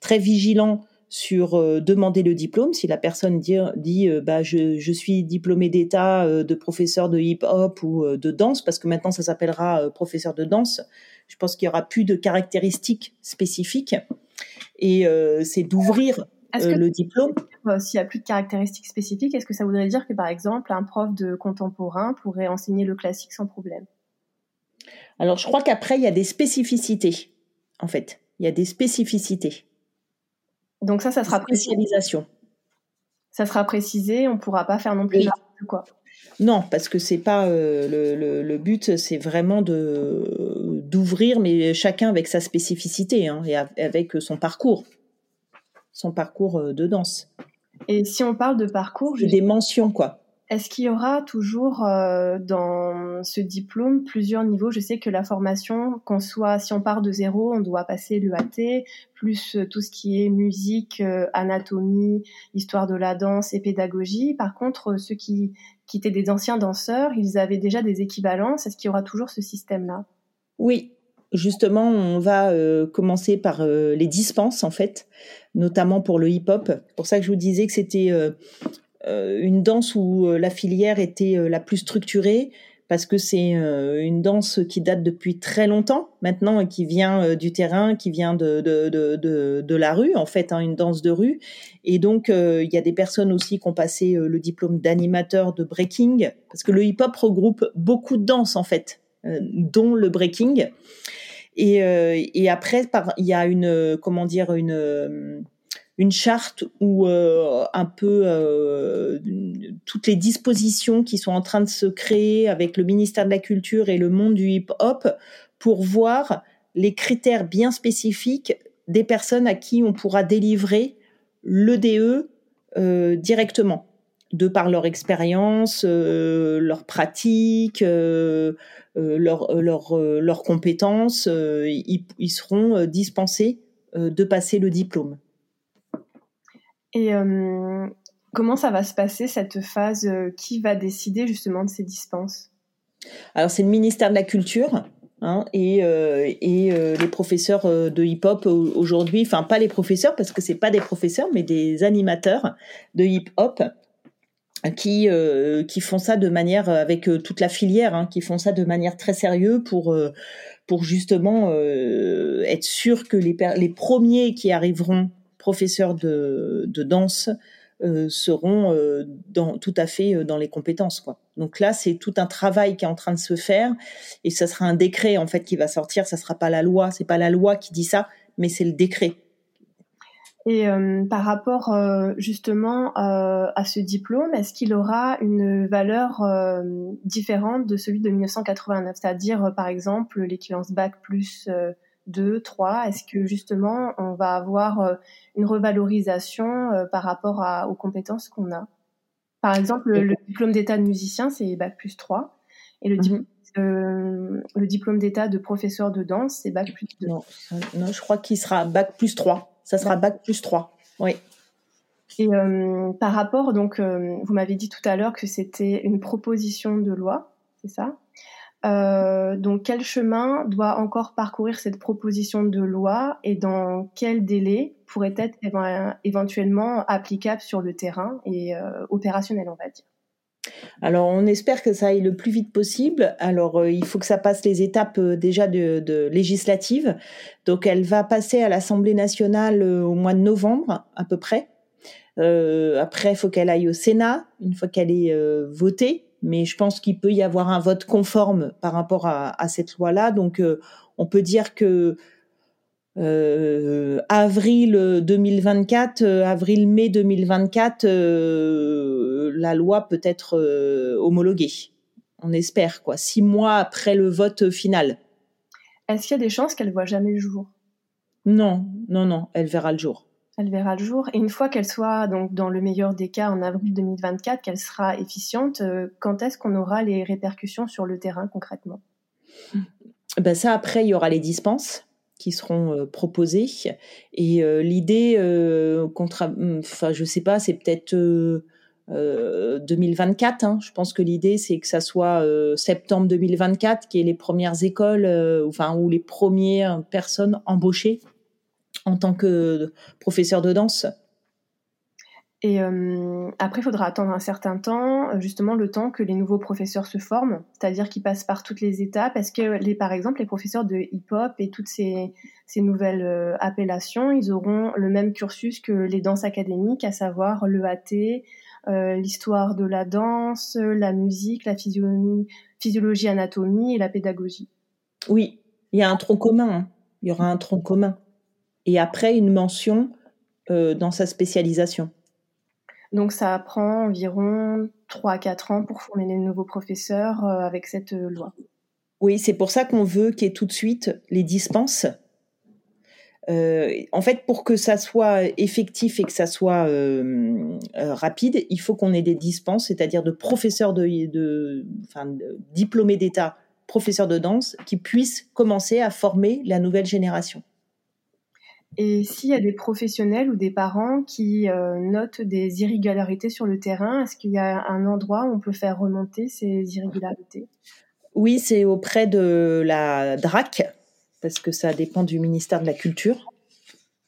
très 0.00 0.18
vigilant 0.18 0.82
sur 1.08 1.54
euh, 1.54 1.80
demander 1.80 2.22
le 2.22 2.34
diplôme. 2.34 2.72
Si 2.72 2.86
la 2.86 2.96
personne 2.96 3.40
dit, 3.40 3.56
dit 3.76 4.08
euh, 4.08 4.20
bah, 4.20 4.42
je, 4.42 4.78
je, 4.78 4.92
suis 4.92 5.22
diplômé 5.22 5.68
d'État 5.68 6.24
euh, 6.24 6.44
de 6.44 6.54
professeur 6.54 7.08
de 7.08 7.18
hip-hop 7.18 7.82
ou 7.82 8.06
de 8.06 8.30
danse, 8.30 8.62
parce 8.62 8.78
que 8.78 8.88
maintenant 8.88 9.10
ça 9.10 9.22
s'appellera 9.22 9.90
professeur 9.90 10.34
de 10.34 10.44
danse, 10.44 10.80
je 11.28 11.36
pense 11.36 11.56
qu'il 11.56 11.66
y 11.66 11.68
aura 11.68 11.82
plus 11.82 12.04
de 12.04 12.16
caractéristiques 12.16 13.16
spécifiques. 13.22 13.96
Et 14.78 15.06
c'est 15.44 15.62
d'ouvrir 15.62 16.26
le 16.52 16.88
diplôme. 16.88 17.32
S'il 17.78 17.98
n'y 17.98 18.04
a 18.04 18.06
plus 18.06 18.18
de 18.18 18.24
caractéristiques 18.24 18.86
spécifiques, 18.86 19.34
est-ce 19.34 19.46
que 19.46 19.54
ça 19.54 19.64
voudrait 19.64 19.88
dire 19.88 20.06
que 20.06 20.12
par 20.12 20.26
exemple 20.26 20.72
un 20.72 20.82
prof 20.82 21.14
de 21.14 21.34
contemporain 21.34 22.14
pourrait 22.22 22.48
enseigner 22.48 22.84
le 22.84 22.94
classique 22.94 23.32
sans 23.32 23.46
problème? 23.46 23.86
Alors 25.18 25.38
je 25.38 25.46
crois 25.46 25.62
qu'après 25.62 25.96
il 25.96 26.02
y 26.02 26.06
a 26.06 26.10
des 26.10 26.24
spécificités, 26.24 27.30
en 27.80 27.86
fait. 27.86 28.20
Il 28.38 28.44
y 28.44 28.48
a 28.48 28.52
des 28.52 28.64
spécificités. 28.64 29.64
Donc 30.84 31.02
ça, 31.02 31.10
ça 31.10 31.24
sera 31.24 31.40
spécialisation. 31.42 32.26
Ça 33.30 33.46
sera 33.46 33.64
précisé, 33.64 34.28
on 34.28 34.38
pourra 34.38 34.64
pas 34.64 34.78
faire 34.78 34.94
non 34.94 35.08
plus 35.08 35.28
quoi. 35.66 35.84
Non, 36.40 36.62
parce 36.70 36.88
que 36.88 36.98
c'est 36.98 37.18
pas 37.18 37.46
euh, 37.46 37.88
le, 38.16 38.42
le, 38.42 38.58
but, 38.58 38.96
c'est 38.96 39.18
vraiment 39.18 39.62
de 39.62 40.80
d'ouvrir, 40.84 41.40
mais 41.40 41.74
chacun 41.74 42.08
avec 42.08 42.28
sa 42.28 42.40
spécificité 42.40 43.28
hein, 43.28 43.42
et 43.46 43.56
avec 43.56 44.12
son 44.20 44.36
parcours, 44.36 44.84
son 45.92 46.12
parcours 46.12 46.58
euh, 46.58 46.72
de 46.72 46.86
danse. 46.86 47.30
Et 47.88 48.04
si 48.04 48.22
on 48.22 48.34
parle 48.34 48.56
de 48.56 48.66
parcours, 48.66 49.16
des 49.16 49.40
mentions 49.40 49.90
quoi. 49.90 50.23
Est-ce 50.54 50.68
qu'il 50.68 50.84
y 50.84 50.88
aura 50.88 51.20
toujours 51.20 51.84
euh, 51.84 52.38
dans 52.38 53.24
ce 53.24 53.40
diplôme 53.40 54.04
plusieurs 54.04 54.44
niveaux? 54.44 54.70
Je 54.70 54.78
sais 54.78 55.00
que 55.00 55.10
la 55.10 55.24
formation, 55.24 56.00
qu'on 56.04 56.20
soit, 56.20 56.60
si 56.60 56.72
on 56.72 56.80
part 56.80 57.02
de 57.02 57.10
zéro, 57.10 57.52
on 57.52 57.58
doit 57.58 57.82
passer 57.82 58.20
l'EAT, 58.20 58.84
plus 59.14 59.56
euh, 59.56 59.66
tout 59.66 59.80
ce 59.80 59.90
qui 59.90 60.24
est 60.24 60.28
musique, 60.28 61.00
euh, 61.00 61.26
anatomie, 61.32 62.22
histoire 62.54 62.86
de 62.86 62.94
la 62.94 63.16
danse 63.16 63.52
et 63.52 63.58
pédagogie. 63.58 64.34
Par 64.34 64.54
contre, 64.54 64.96
ceux 64.96 65.16
qui, 65.16 65.54
étaient 65.92 66.12
des 66.12 66.30
anciens 66.30 66.56
danseurs, 66.56 67.10
ils 67.16 67.36
avaient 67.36 67.58
déjà 67.58 67.82
des 67.82 68.00
équivalences. 68.00 68.68
Est-ce 68.68 68.76
qu'il 68.76 68.86
y 68.86 68.90
aura 68.90 69.02
toujours 69.02 69.30
ce 69.30 69.42
système-là? 69.42 70.04
Oui, 70.58 70.92
justement, 71.32 71.90
on 71.90 72.20
va 72.20 72.52
commencer 72.92 73.38
par 73.38 73.66
les 73.66 74.06
dispenses 74.06 74.62
en 74.62 74.70
fait, 74.70 75.08
notamment 75.56 76.00
pour 76.00 76.20
le 76.20 76.30
hip-hop. 76.30 76.66
C'est 76.68 76.94
pour 76.94 77.08
ça 77.08 77.18
que 77.18 77.24
je 77.24 77.30
vous 77.32 77.36
disais 77.36 77.66
que 77.66 77.72
c'était 77.72 78.12
une 79.06 79.62
danse 79.62 79.94
où 79.94 80.26
euh, 80.26 80.38
la 80.38 80.50
filière 80.50 80.98
était 80.98 81.36
euh, 81.36 81.48
la 81.48 81.60
plus 81.60 81.78
structurée 81.78 82.50
parce 82.86 83.06
que 83.06 83.16
c'est 83.16 83.52
une 83.52 84.20
danse 84.20 84.60
qui 84.68 84.82
date 84.82 85.02
depuis 85.02 85.38
très 85.38 85.66
longtemps 85.66 86.10
maintenant 86.20 86.60
et 86.60 86.68
qui 86.68 86.84
vient 86.84 87.34
du 87.34 87.50
terrain, 87.50 87.96
qui 87.96 88.10
vient 88.10 88.34
de, 88.34 88.60
de, 88.60 88.90
de, 88.90 89.62
de, 89.62 89.74
la 89.74 89.94
rue, 89.94 90.14
en 90.14 90.26
fait, 90.26 90.52
hein, 90.52 90.58
une 90.58 90.76
danse 90.76 91.00
de 91.00 91.10
rue. 91.10 91.40
Et 91.84 91.98
donc, 91.98 92.28
il 92.28 92.68
y 92.70 92.76
a 92.76 92.82
des 92.82 92.92
personnes 92.92 93.32
aussi 93.32 93.58
qui 93.58 93.66
ont 93.66 93.72
passé 93.72 94.12
le 94.12 94.38
diplôme 94.38 94.80
d'animateur 94.80 95.54
de 95.54 95.64
breaking, 95.64 96.28
parce 96.50 96.62
que 96.62 96.72
le 96.72 96.84
hip-hop 96.84 97.16
regroupe 97.16 97.64
beaucoup 97.74 98.18
de 98.18 98.26
danses, 98.26 98.54
en 98.54 98.64
fait, 98.64 99.00
dont 99.24 99.94
le 99.94 100.10
breaking. 100.10 100.66
Et, 101.56 101.76
et 102.34 102.50
après, 102.50 102.82
il 103.16 103.24
y 103.24 103.32
a 103.32 103.46
une, 103.46 103.96
comment 103.96 104.26
dire, 104.26 104.52
une 104.52 105.42
une 105.96 106.10
charte 106.10 106.64
où 106.80 107.06
euh, 107.06 107.64
un 107.72 107.84
peu 107.84 108.22
euh, 108.24 109.18
toutes 109.84 110.06
les 110.06 110.16
dispositions 110.16 111.04
qui 111.04 111.18
sont 111.18 111.30
en 111.30 111.40
train 111.40 111.60
de 111.60 111.68
se 111.68 111.86
créer 111.86 112.48
avec 112.48 112.76
le 112.76 112.84
ministère 112.84 113.26
de 113.26 113.30
la 113.30 113.38
Culture 113.38 113.88
et 113.88 113.98
le 113.98 114.10
monde 114.10 114.34
du 114.34 114.48
hip-hop 114.48 115.08
pour 115.58 115.84
voir 115.84 116.42
les 116.74 116.94
critères 116.94 117.46
bien 117.46 117.70
spécifiques 117.70 118.56
des 118.88 119.04
personnes 119.04 119.46
à 119.46 119.54
qui 119.54 119.82
on 119.84 119.92
pourra 119.92 120.24
délivrer 120.24 120.96
l'EDE 121.44 122.28
euh, 122.76 123.14
directement, 123.14 123.86
de 124.32 124.48
par 124.48 124.68
leur 124.68 124.86
expérience, 124.86 125.84
euh, 125.86 126.58
leur 126.58 126.84
pratique, 126.84 127.80
leurs 127.80 128.56
leur, 128.96 129.54
leur, 129.62 129.96
leur 129.96 130.42
compétences, 130.42 131.28
ils, 131.28 132.30
seront 132.30 132.84
dispensés 132.86 133.60
de 133.94 134.24
passer 134.24 134.58
le 134.58 134.70
diplôme. 134.70 135.18
Et 136.94 137.12
euh, 137.12 137.86
comment 138.32 138.56
ça 138.56 138.70
va 138.70 138.84
se 138.84 138.94
passer 138.94 139.26
cette 139.26 139.60
phase 139.60 140.06
euh, 140.06 140.30
Qui 140.36 140.60
va 140.60 140.76
décider 140.76 141.26
justement 141.26 141.64
de 141.64 141.70
ces 141.70 141.82
dispenses? 141.82 142.50
Alors 143.34 143.50
c'est 143.50 143.62
le 143.62 143.68
ministère 143.68 144.10
de 144.10 144.14
la 144.14 144.22
Culture. 144.22 144.84
Hein, 145.20 145.46
et, 145.54 145.82
euh, 145.82 146.30
et 146.42 146.70
les 146.70 147.08
professeurs 147.08 147.64
de 147.64 148.04
hip-hop 148.04 148.44
aujourd'hui, 148.44 149.22
enfin 149.24 149.42
pas 149.42 149.58
les 149.58 149.68
professeurs 149.68 150.14
parce 150.16 150.32
que 150.32 150.42
c'est 150.42 150.56
pas 150.56 150.70
des 150.70 150.80
professeurs, 150.80 151.28
mais 151.32 151.42
des 151.42 151.82
animateurs 151.82 152.54
de 152.94 153.04
hip-hop 153.04 153.62
qui 154.76 155.08
qui 155.66 155.80
font 155.80 155.98
ça 155.98 156.16
de 156.16 156.28
manière 156.28 156.68
avec 156.68 157.08
toute 157.22 157.40
la 157.40 157.48
filière, 157.48 157.94
hein, 157.94 158.06
qui 158.06 158.20
font 158.20 158.36
ça 158.36 158.52
de 158.52 158.64
manière 158.64 158.98
très 158.98 159.14
sérieuse 159.14 159.62
pour 159.64 159.96
pour 160.66 160.84
justement 160.84 161.54
être 161.54 162.64
sûr 162.64 163.08
que 163.08 163.16
les 163.16 163.36
les 163.56 163.68
premiers 163.70 164.34
qui 164.34 164.52
arriveront 164.52 165.08
professeurs 165.44 165.94
de, 165.94 166.64
danse 166.66 167.28
euh, 167.82 168.08
seront 168.08 168.72
euh, 168.72 169.04
tout 169.60 169.74
à 169.76 169.86
fait 169.86 170.14
euh, 170.14 170.24
dans 170.24 170.38
les 170.38 170.48
compétences. 170.48 171.04
Donc 171.36 171.60
là, 171.60 171.74
c'est 171.74 171.96
tout 171.96 172.14
un 172.16 172.24
travail 172.24 172.78
qui 172.78 172.86
est 172.86 172.88
en 172.88 172.94
train 172.94 173.12
de 173.12 173.18
se 173.18 173.36
faire 173.36 173.72
et 174.22 174.30
ça 174.30 174.46
sera 174.46 174.64
un 174.64 174.72
décret 174.72 175.18
en 175.18 175.26
fait 175.26 175.44
qui 175.44 175.56
va 175.56 175.68
sortir. 175.68 176.06
Ça 176.06 176.16
sera 176.16 176.34
pas 176.34 176.48
la 176.48 176.62
loi, 176.62 176.90
c'est 176.92 177.04
pas 177.04 177.18
la 177.18 177.28
loi 177.28 177.56
qui 177.56 177.74
dit 177.74 177.84
ça, 177.84 178.08
mais 178.38 178.48
c'est 178.48 178.64
le 178.64 178.72
décret. 178.72 179.16
Et 180.46 180.66
par 181.08 181.24
rapport 181.24 181.74
justement 182.18 182.92
à 182.94 183.64
ce 183.64 183.80
diplôme, 183.80 184.34
est-ce 184.34 184.52
qu'il 184.52 184.74
aura 184.74 185.16
une 185.22 185.66
valeur 185.66 186.22
différente 187.04 187.66
de 187.66 187.78
celui 187.78 188.00
de 188.00 188.10
1989 188.10 188.94
C'est-à-dire, 188.94 189.54
par 189.56 189.68
exemple, 189.68 190.20
l'équivalence 190.20 190.70
bac 190.70 191.00
plus 191.00 191.48
2, 192.06 192.40
3 192.40 192.88
Est-ce 192.88 193.04
que 193.04 193.26
justement 193.26 193.92
on 193.98 194.14
va 194.14 194.34
avoir 194.34 194.80
euh, 194.80 194.94
une 195.36 195.46
revalorisation 195.46 196.72
euh, 196.72 196.86
par 196.86 197.02
rapport 197.02 197.42
à, 197.42 197.68
aux 197.68 197.74
compétences 197.74 198.28
qu'on 198.28 198.52
a? 198.52 198.66
Par 199.40 199.56
exemple, 199.56 199.90
le, 199.90 200.14
diplôme 200.26 200.52
d'état 200.52 200.78
de 200.78 200.82
musicien, 200.82 201.28
c'est 201.30 201.56
Bac 201.56 201.76
plus 201.76 201.96
3. 201.96 202.38
Et 202.82 202.88
le, 202.88 202.96
diplôme, 202.96 203.26
mhm. 203.56 203.62
euh, 203.62 204.42
le 204.54 204.66
diplôme 204.66 204.98
d'état 204.98 205.28
de 205.28 205.38
professeur 205.38 205.90
de 205.90 206.02
danse, 206.02 206.40
c'est 206.42 206.50
Bac 206.50 206.72
plus 206.72 206.86
2. 207.00 207.08
Non, 207.08 207.24
non 207.74 207.86
je 207.86 208.00
crois 208.00 208.18
qu'il 208.18 208.38
sera 208.38 208.64
Bac 208.64 208.96
plus 208.96 209.14
3. 209.14 209.52
Ça 209.64 209.78
sera 209.78 209.96
Bac 209.96 210.22
plus 210.22 210.40
3. 210.40 210.76
Oui. 211.00 211.16
Et 212.18 212.28
par 213.00 213.12
rapport, 213.12 213.52
donc, 213.52 213.80
vous 213.80 214.32
m'avez 214.32 214.54
dit 214.54 214.68
tout 214.68 214.86
à 214.88 214.96
l'heure 214.96 215.12
que 215.12 215.26
c'était 215.26 215.82
une 215.82 216.00
proposition 216.00 216.78
de 216.78 216.92
loi, 216.92 217.34
c'est 217.60 217.68
ça? 217.68 217.96
Euh, 218.64 219.36
donc, 219.36 219.64
quel 219.64 219.82
chemin 219.82 220.44
doit 220.46 220.78
encore 220.78 221.14
parcourir 221.14 221.58
cette 221.58 221.78
proposition 221.78 222.44
de 222.44 222.60
loi 222.60 223.18
et 223.22 223.34
dans 223.34 223.90
quel 223.94 224.24
délai 224.24 224.74
pourrait 224.86 225.14
être 225.16 225.38
éventuellement 226.04 226.84
applicable 226.86 227.40
sur 227.40 227.60
le 227.60 227.74
terrain 227.74 228.20
et 228.24 228.56
euh, 228.56 228.86
opérationnel, 228.88 229.48
on 229.48 229.56
va 229.62 229.68
dire? 229.68 229.84
Alors, 230.82 231.06
on 231.06 231.26
espère 231.26 231.62
que 231.62 231.72
ça 231.72 231.88
aille 231.88 232.00
le 232.00 232.16
plus 232.16 232.30
vite 232.30 232.52
possible. 232.52 233.16
Alors, 233.18 233.60
euh, 233.60 233.70
il 233.70 233.84
faut 233.84 233.98
que 233.98 234.06
ça 234.06 234.18
passe 234.18 234.44
les 234.44 234.62
étapes 234.62 235.00
déjà 235.00 235.46
de, 235.46 236.08
législatives. 236.10 236.96
Donc, 237.44 237.66
elle 237.66 237.82
va 237.82 238.02
passer 238.02 238.42
à 238.42 238.48
l'Assemblée 238.48 238.94
nationale 238.94 239.62
au 239.62 239.94
mois 239.94 240.14
de 240.14 240.20
novembre, 240.20 240.86
à 240.96 241.04
peu 241.04 241.18
près. 241.18 241.48
après, 242.16 243.12
il 243.12 243.16
faut 243.16 243.28
qu'elle 243.28 243.50
aille 243.50 243.68
au 243.68 243.74
Sénat, 243.74 244.26
une 244.40 244.54
fois 244.54 244.68
qu'elle 244.68 244.90
est 244.90 245.14
votée 245.50 246.03
mais 246.24 246.46
je 246.46 246.56
pense 246.56 246.80
qu'il 246.80 246.98
peut 246.98 247.12
y 247.12 247.22
avoir 247.22 247.50
un 247.50 247.60
vote 247.60 247.84
conforme 247.84 248.52
par 248.62 248.72
rapport 248.72 249.06
à, 249.06 249.48
cette 249.48 249.76
loi-là. 249.76 250.10
Donc, 250.10 250.40
euh, 250.40 250.58
on 250.96 251.04
peut 251.06 251.20
dire 251.20 251.54
que 251.54 251.98
euh, 252.96 254.00
avril 254.08 255.02
2024, 255.02 256.02
euh, 256.02 256.24
avril-mai 256.24 256.88
2024, 256.88 257.84
la 259.36 259.54
loi 259.54 259.86
peut 259.86 260.00
être 260.02 260.38
homologuée. 260.98 261.52
On 262.22 262.32
espère, 262.32 262.82
quoi, 262.82 262.96
six 262.96 263.20
mois 263.20 263.56
après 263.56 263.94
le 263.94 264.08
vote 264.08 264.48
final. 264.48 264.96
Est-ce 265.88 266.08
qu'il 266.08 266.16
y 266.16 266.20
a 266.20 266.24
des 266.24 266.30
chances 266.30 266.54
qu'elle 266.54 266.72
voit 266.72 266.86
jamais 266.86 267.12
le 267.12 267.18
jour? 267.18 267.46
Non, 268.24 268.64
non, 268.88 269.04
non, 269.04 269.28
elle 269.34 269.46
verra 269.46 269.72
le 269.72 269.78
jour. 269.78 270.06
Elle 270.36 270.50
verra 270.50 270.74
le 270.74 270.84
jour. 270.84 271.08
Et 271.12 271.18
une 271.18 271.28
fois 271.28 271.48
qu'elle 271.48 271.64
soit, 271.64 272.08
donc 272.08 272.34
dans 272.34 272.48
le 272.48 272.60
meilleur 272.60 272.94
des 272.94 273.08
cas, 273.08 273.30
en 273.30 273.40
avril 273.40 273.72
2024, 273.72 274.42
qu'elle 274.42 274.58
sera 274.58 274.98
efficiente, 274.98 275.60
euh, 275.60 275.88
quand 276.00 276.22
est-ce 276.22 276.38
qu'on 276.38 276.56
aura 276.56 276.82
les 276.82 277.04
répercussions 277.04 277.68
sur 277.68 277.86
le 277.86 277.98
terrain 278.00 278.26
concrètement? 278.26 278.80
Ben 280.20 280.34
Ça, 280.34 280.52
après, 280.52 280.84
il 280.84 280.88
y 280.88 280.94
aura 280.94 281.08
les 281.08 281.20
dispenses 281.20 281.84
qui 282.18 282.32
seront 282.32 282.72
euh, 282.72 282.86
proposées. 282.86 283.46
Et 284.12 284.42
euh, 284.42 284.62
l'idée, 284.62 285.16
contre, 285.94 286.32
enfin, 286.58 286.92
je 286.92 287.04
sais 287.04 287.20
pas, 287.20 287.38
c'est 287.38 287.54
peut-être 287.54 287.94
2024. 288.88 290.44
Hein. 290.44 290.58
Je 290.60 290.72
pense 290.72 290.92
que 290.92 291.02
l'idée, 291.02 291.38
c'est 291.38 291.60
que 291.60 291.68
ça 291.68 291.80
soit 291.80 292.26
septembre 292.56 293.06
2024, 293.06 293.86
qui 293.88 294.00
est 294.00 294.04
les 294.04 294.14
premières 294.14 294.64
écoles, 294.64 295.06
enfin, 295.46 295.76
ou 295.76 295.88
les 295.88 296.00
premières 296.00 296.82
personnes 296.90 297.40
embauchées 297.46 298.00
en 298.84 298.96
tant 298.96 299.14
que 299.14 299.72
professeur 300.00 300.42
de 300.42 300.52
danse. 300.52 300.86
Et 302.44 302.60
euh, 302.60 303.30
après, 303.38 303.62
il 303.62 303.64
faudra 303.64 303.86
attendre 303.86 304.10
un 304.10 304.18
certain 304.18 304.58
temps, 304.58 305.18
justement 305.18 305.54
le 305.54 305.70
temps 305.70 305.90
que 305.90 306.02
les 306.02 306.14
nouveaux 306.14 306.36
professeurs 306.36 306.84
se 306.84 306.98
forment, 306.98 307.42
c'est-à-dire 307.52 307.88
qu'ils 307.88 308.02
passent 308.02 308.24
par 308.24 308.42
toutes 308.42 308.60
les 308.60 308.82
étapes. 308.82 309.16
Est-ce 309.16 309.32
que, 309.32 309.58
les, 309.64 309.74
par 309.74 309.92
exemple, 309.92 310.20
les 310.20 310.26
professeurs 310.26 310.66
de 310.66 310.76
hip-hop 310.92 311.32
et 311.38 311.48
toutes 311.48 311.68
ces, 311.68 312.12
ces 312.46 312.60
nouvelles 312.60 313.00
euh, 313.00 313.34
appellations, 313.40 314.10
ils 314.10 314.30
auront 314.30 314.72
le 314.76 314.90
même 314.90 315.14
cursus 315.14 315.60
que 315.60 315.72
les 315.72 316.02
danses 316.02 316.24
académiques, 316.24 316.84
à 316.84 316.92
savoir 316.92 317.46
l'EAT, 317.46 318.24
euh, 318.68 318.96
l'histoire 318.96 319.54
de 319.54 319.64
la 319.64 319.86
danse, 319.86 320.58
la 320.60 320.92
musique, 320.92 321.46
la 321.46 321.56
physiologie, 321.56 322.28
physiologie, 322.58 323.08
anatomie 323.08 323.74
et 323.74 323.78
la 323.78 323.88
pédagogie? 323.88 324.50
Oui, 325.08 325.40
il 325.72 325.78
y 325.78 325.82
a 325.82 325.90
un 325.90 325.96
tronc 325.96 326.18
commun. 326.18 326.50
Hein. 326.50 326.68
Il 327.00 327.08
y 327.08 327.12
aura 327.12 327.30
un 327.30 327.38
tronc 327.38 327.60
commun 327.60 327.96
et 328.66 328.78
après 328.78 329.16
une 329.16 329.32
mention 329.32 329.90
euh, 330.50 330.74
dans 330.74 330.90
sa 330.90 331.06
spécialisation. 331.06 331.88
Donc 332.92 333.12
ça 333.12 333.38
prend 333.38 333.86
environ 333.86 334.68
3 334.88 335.12
à 335.12 335.18
4 335.18 335.50
ans 335.50 335.64
pour 335.64 335.80
former 335.80 336.06
les 336.06 336.18
nouveaux 336.18 336.44
professeurs 336.44 337.24
euh, 337.24 337.40
avec 337.40 337.66
cette 337.66 337.94
euh, 337.94 338.10
loi. 338.10 338.34
Oui, 339.00 339.18
c'est 339.18 339.32
pour 339.32 339.50
ça 339.50 339.64
qu'on 339.64 339.84
veut 339.84 340.10
qu'il 340.10 340.28
y 340.28 340.30
ait 340.30 340.34
tout 340.34 340.44
de 340.44 340.52
suite 340.52 341.00
les 341.10 341.22
dispenses. 341.22 341.86
en 343.26 344.00
fait, 344.02 344.26
pour 344.26 344.44
que 344.44 344.56
ça 344.56 344.76
soit 344.76 345.24
effectif 345.38 345.98
et 345.98 346.04
que 346.04 346.12
ça 346.12 346.26
soit 346.26 346.68
rapide, 347.74 348.46
il 348.50 348.60
faut 348.60 348.76
qu'on 348.76 348.92
ait 348.92 349.02
des 349.02 349.14
dispenses, 349.14 349.68
c'est-à-dire 349.68 350.02
de 350.02 350.10
professeurs 350.10 350.74
de, 350.74 351.06
de, 351.06 351.66
enfin, 351.84 352.06
de 352.06 352.38
diplômés 352.52 352.96
d'État, 352.96 353.36
professeurs 353.66 354.08
de 354.08 354.18
danse, 354.18 354.56
qui 354.64 354.76
puissent 354.76 355.28
commencer 355.34 355.80
à 355.80 355.90
former 355.90 356.42
la 356.44 356.58
nouvelle 356.58 356.86
génération. 356.86 357.42
Et 358.76 359.04
s'il 359.04 359.30
y 359.30 359.34
a 359.34 359.40
des 359.40 359.52
professionnels 359.52 360.30
ou 360.30 360.36
des 360.36 360.50
parents 360.50 361.02
qui 361.02 361.48
euh, 361.48 361.78
notent 361.78 362.20
des 362.20 362.62
irrégularités 362.62 363.30
sur 363.30 363.46
le 363.46 363.58
terrain, 363.60 364.02
est-ce 364.02 364.16
qu'il 364.16 364.32
y 364.32 364.38
a 364.38 364.66
un 364.68 364.86
endroit 364.86 365.24
où 365.24 365.34
on 365.34 365.40
peut 365.40 365.52
faire 365.52 365.78
remonter 365.78 366.28
ces 366.28 366.76
irrégularités? 366.76 367.46
Oui, 368.14 368.38
c'est 368.38 368.64
auprès 368.64 369.06
de 369.06 369.62
la 369.64 370.16
DRAC, 370.16 370.62
parce 371.20 371.38
que 371.38 371.52
ça 371.52 371.72
dépend 371.72 372.04
du 372.04 372.18
ministère 372.18 372.60
de 372.60 372.66
la 372.66 372.74
Culture. 372.74 373.32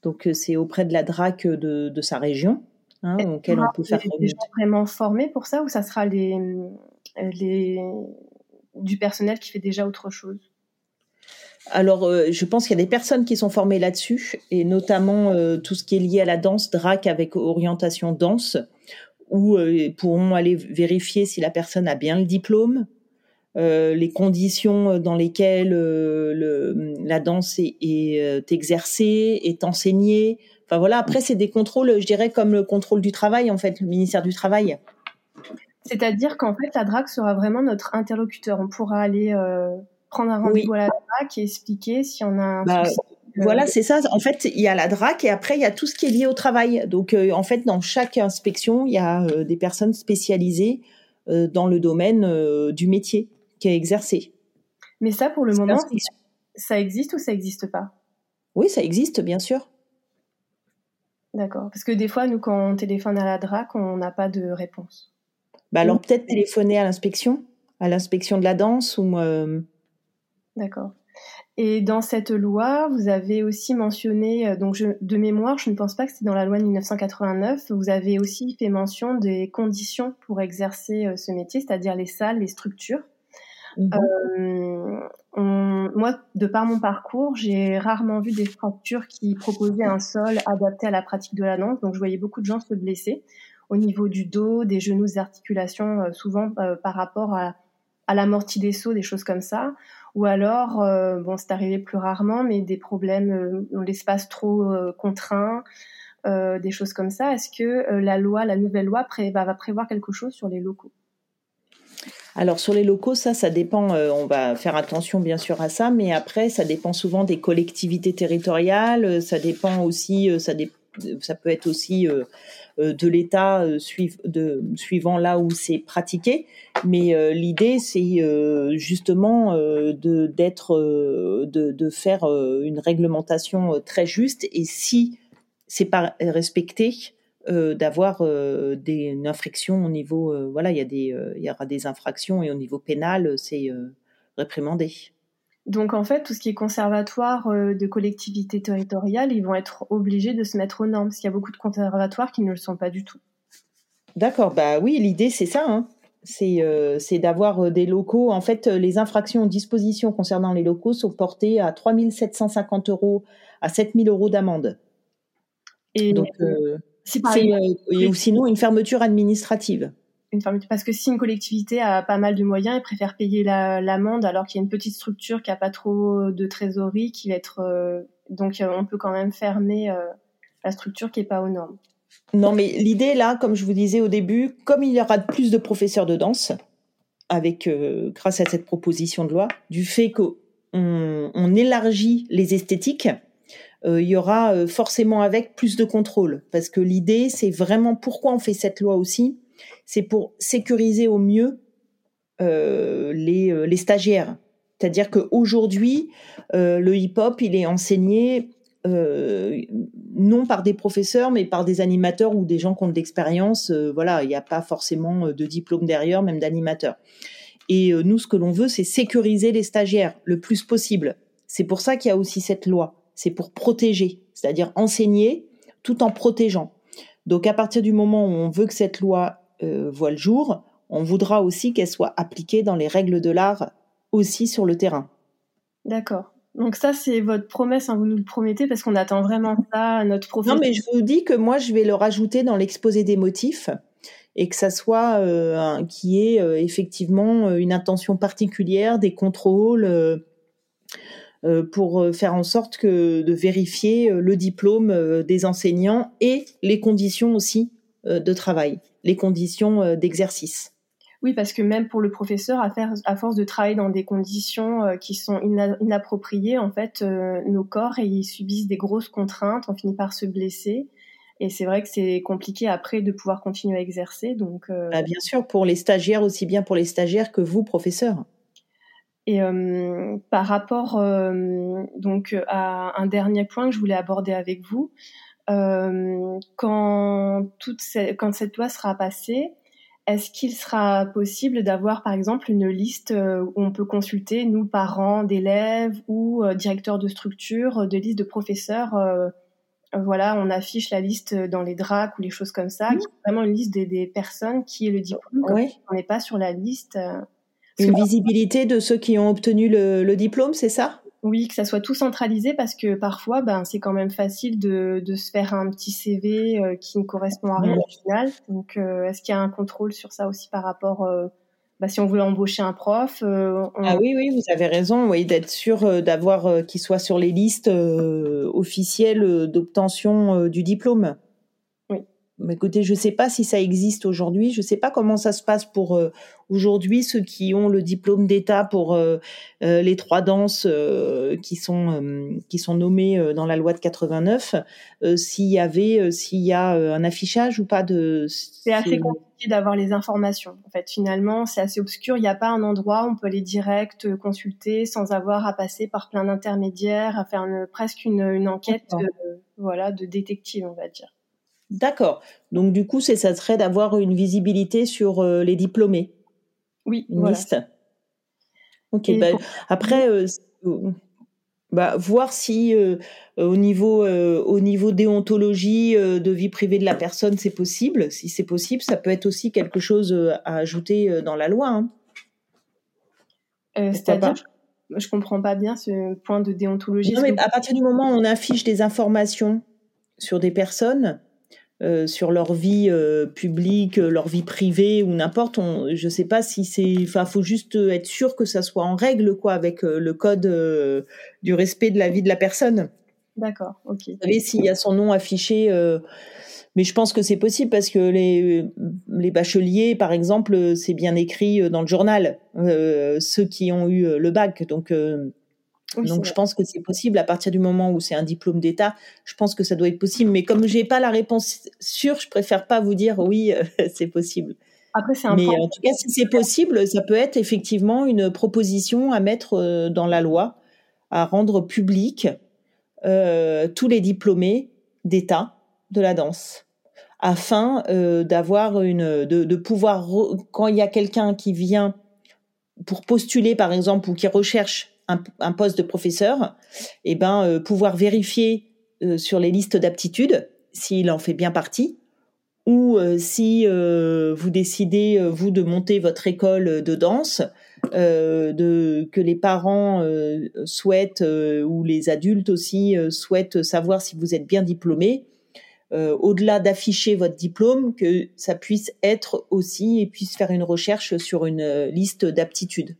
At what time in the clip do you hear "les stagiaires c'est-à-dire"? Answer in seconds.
203.66-205.10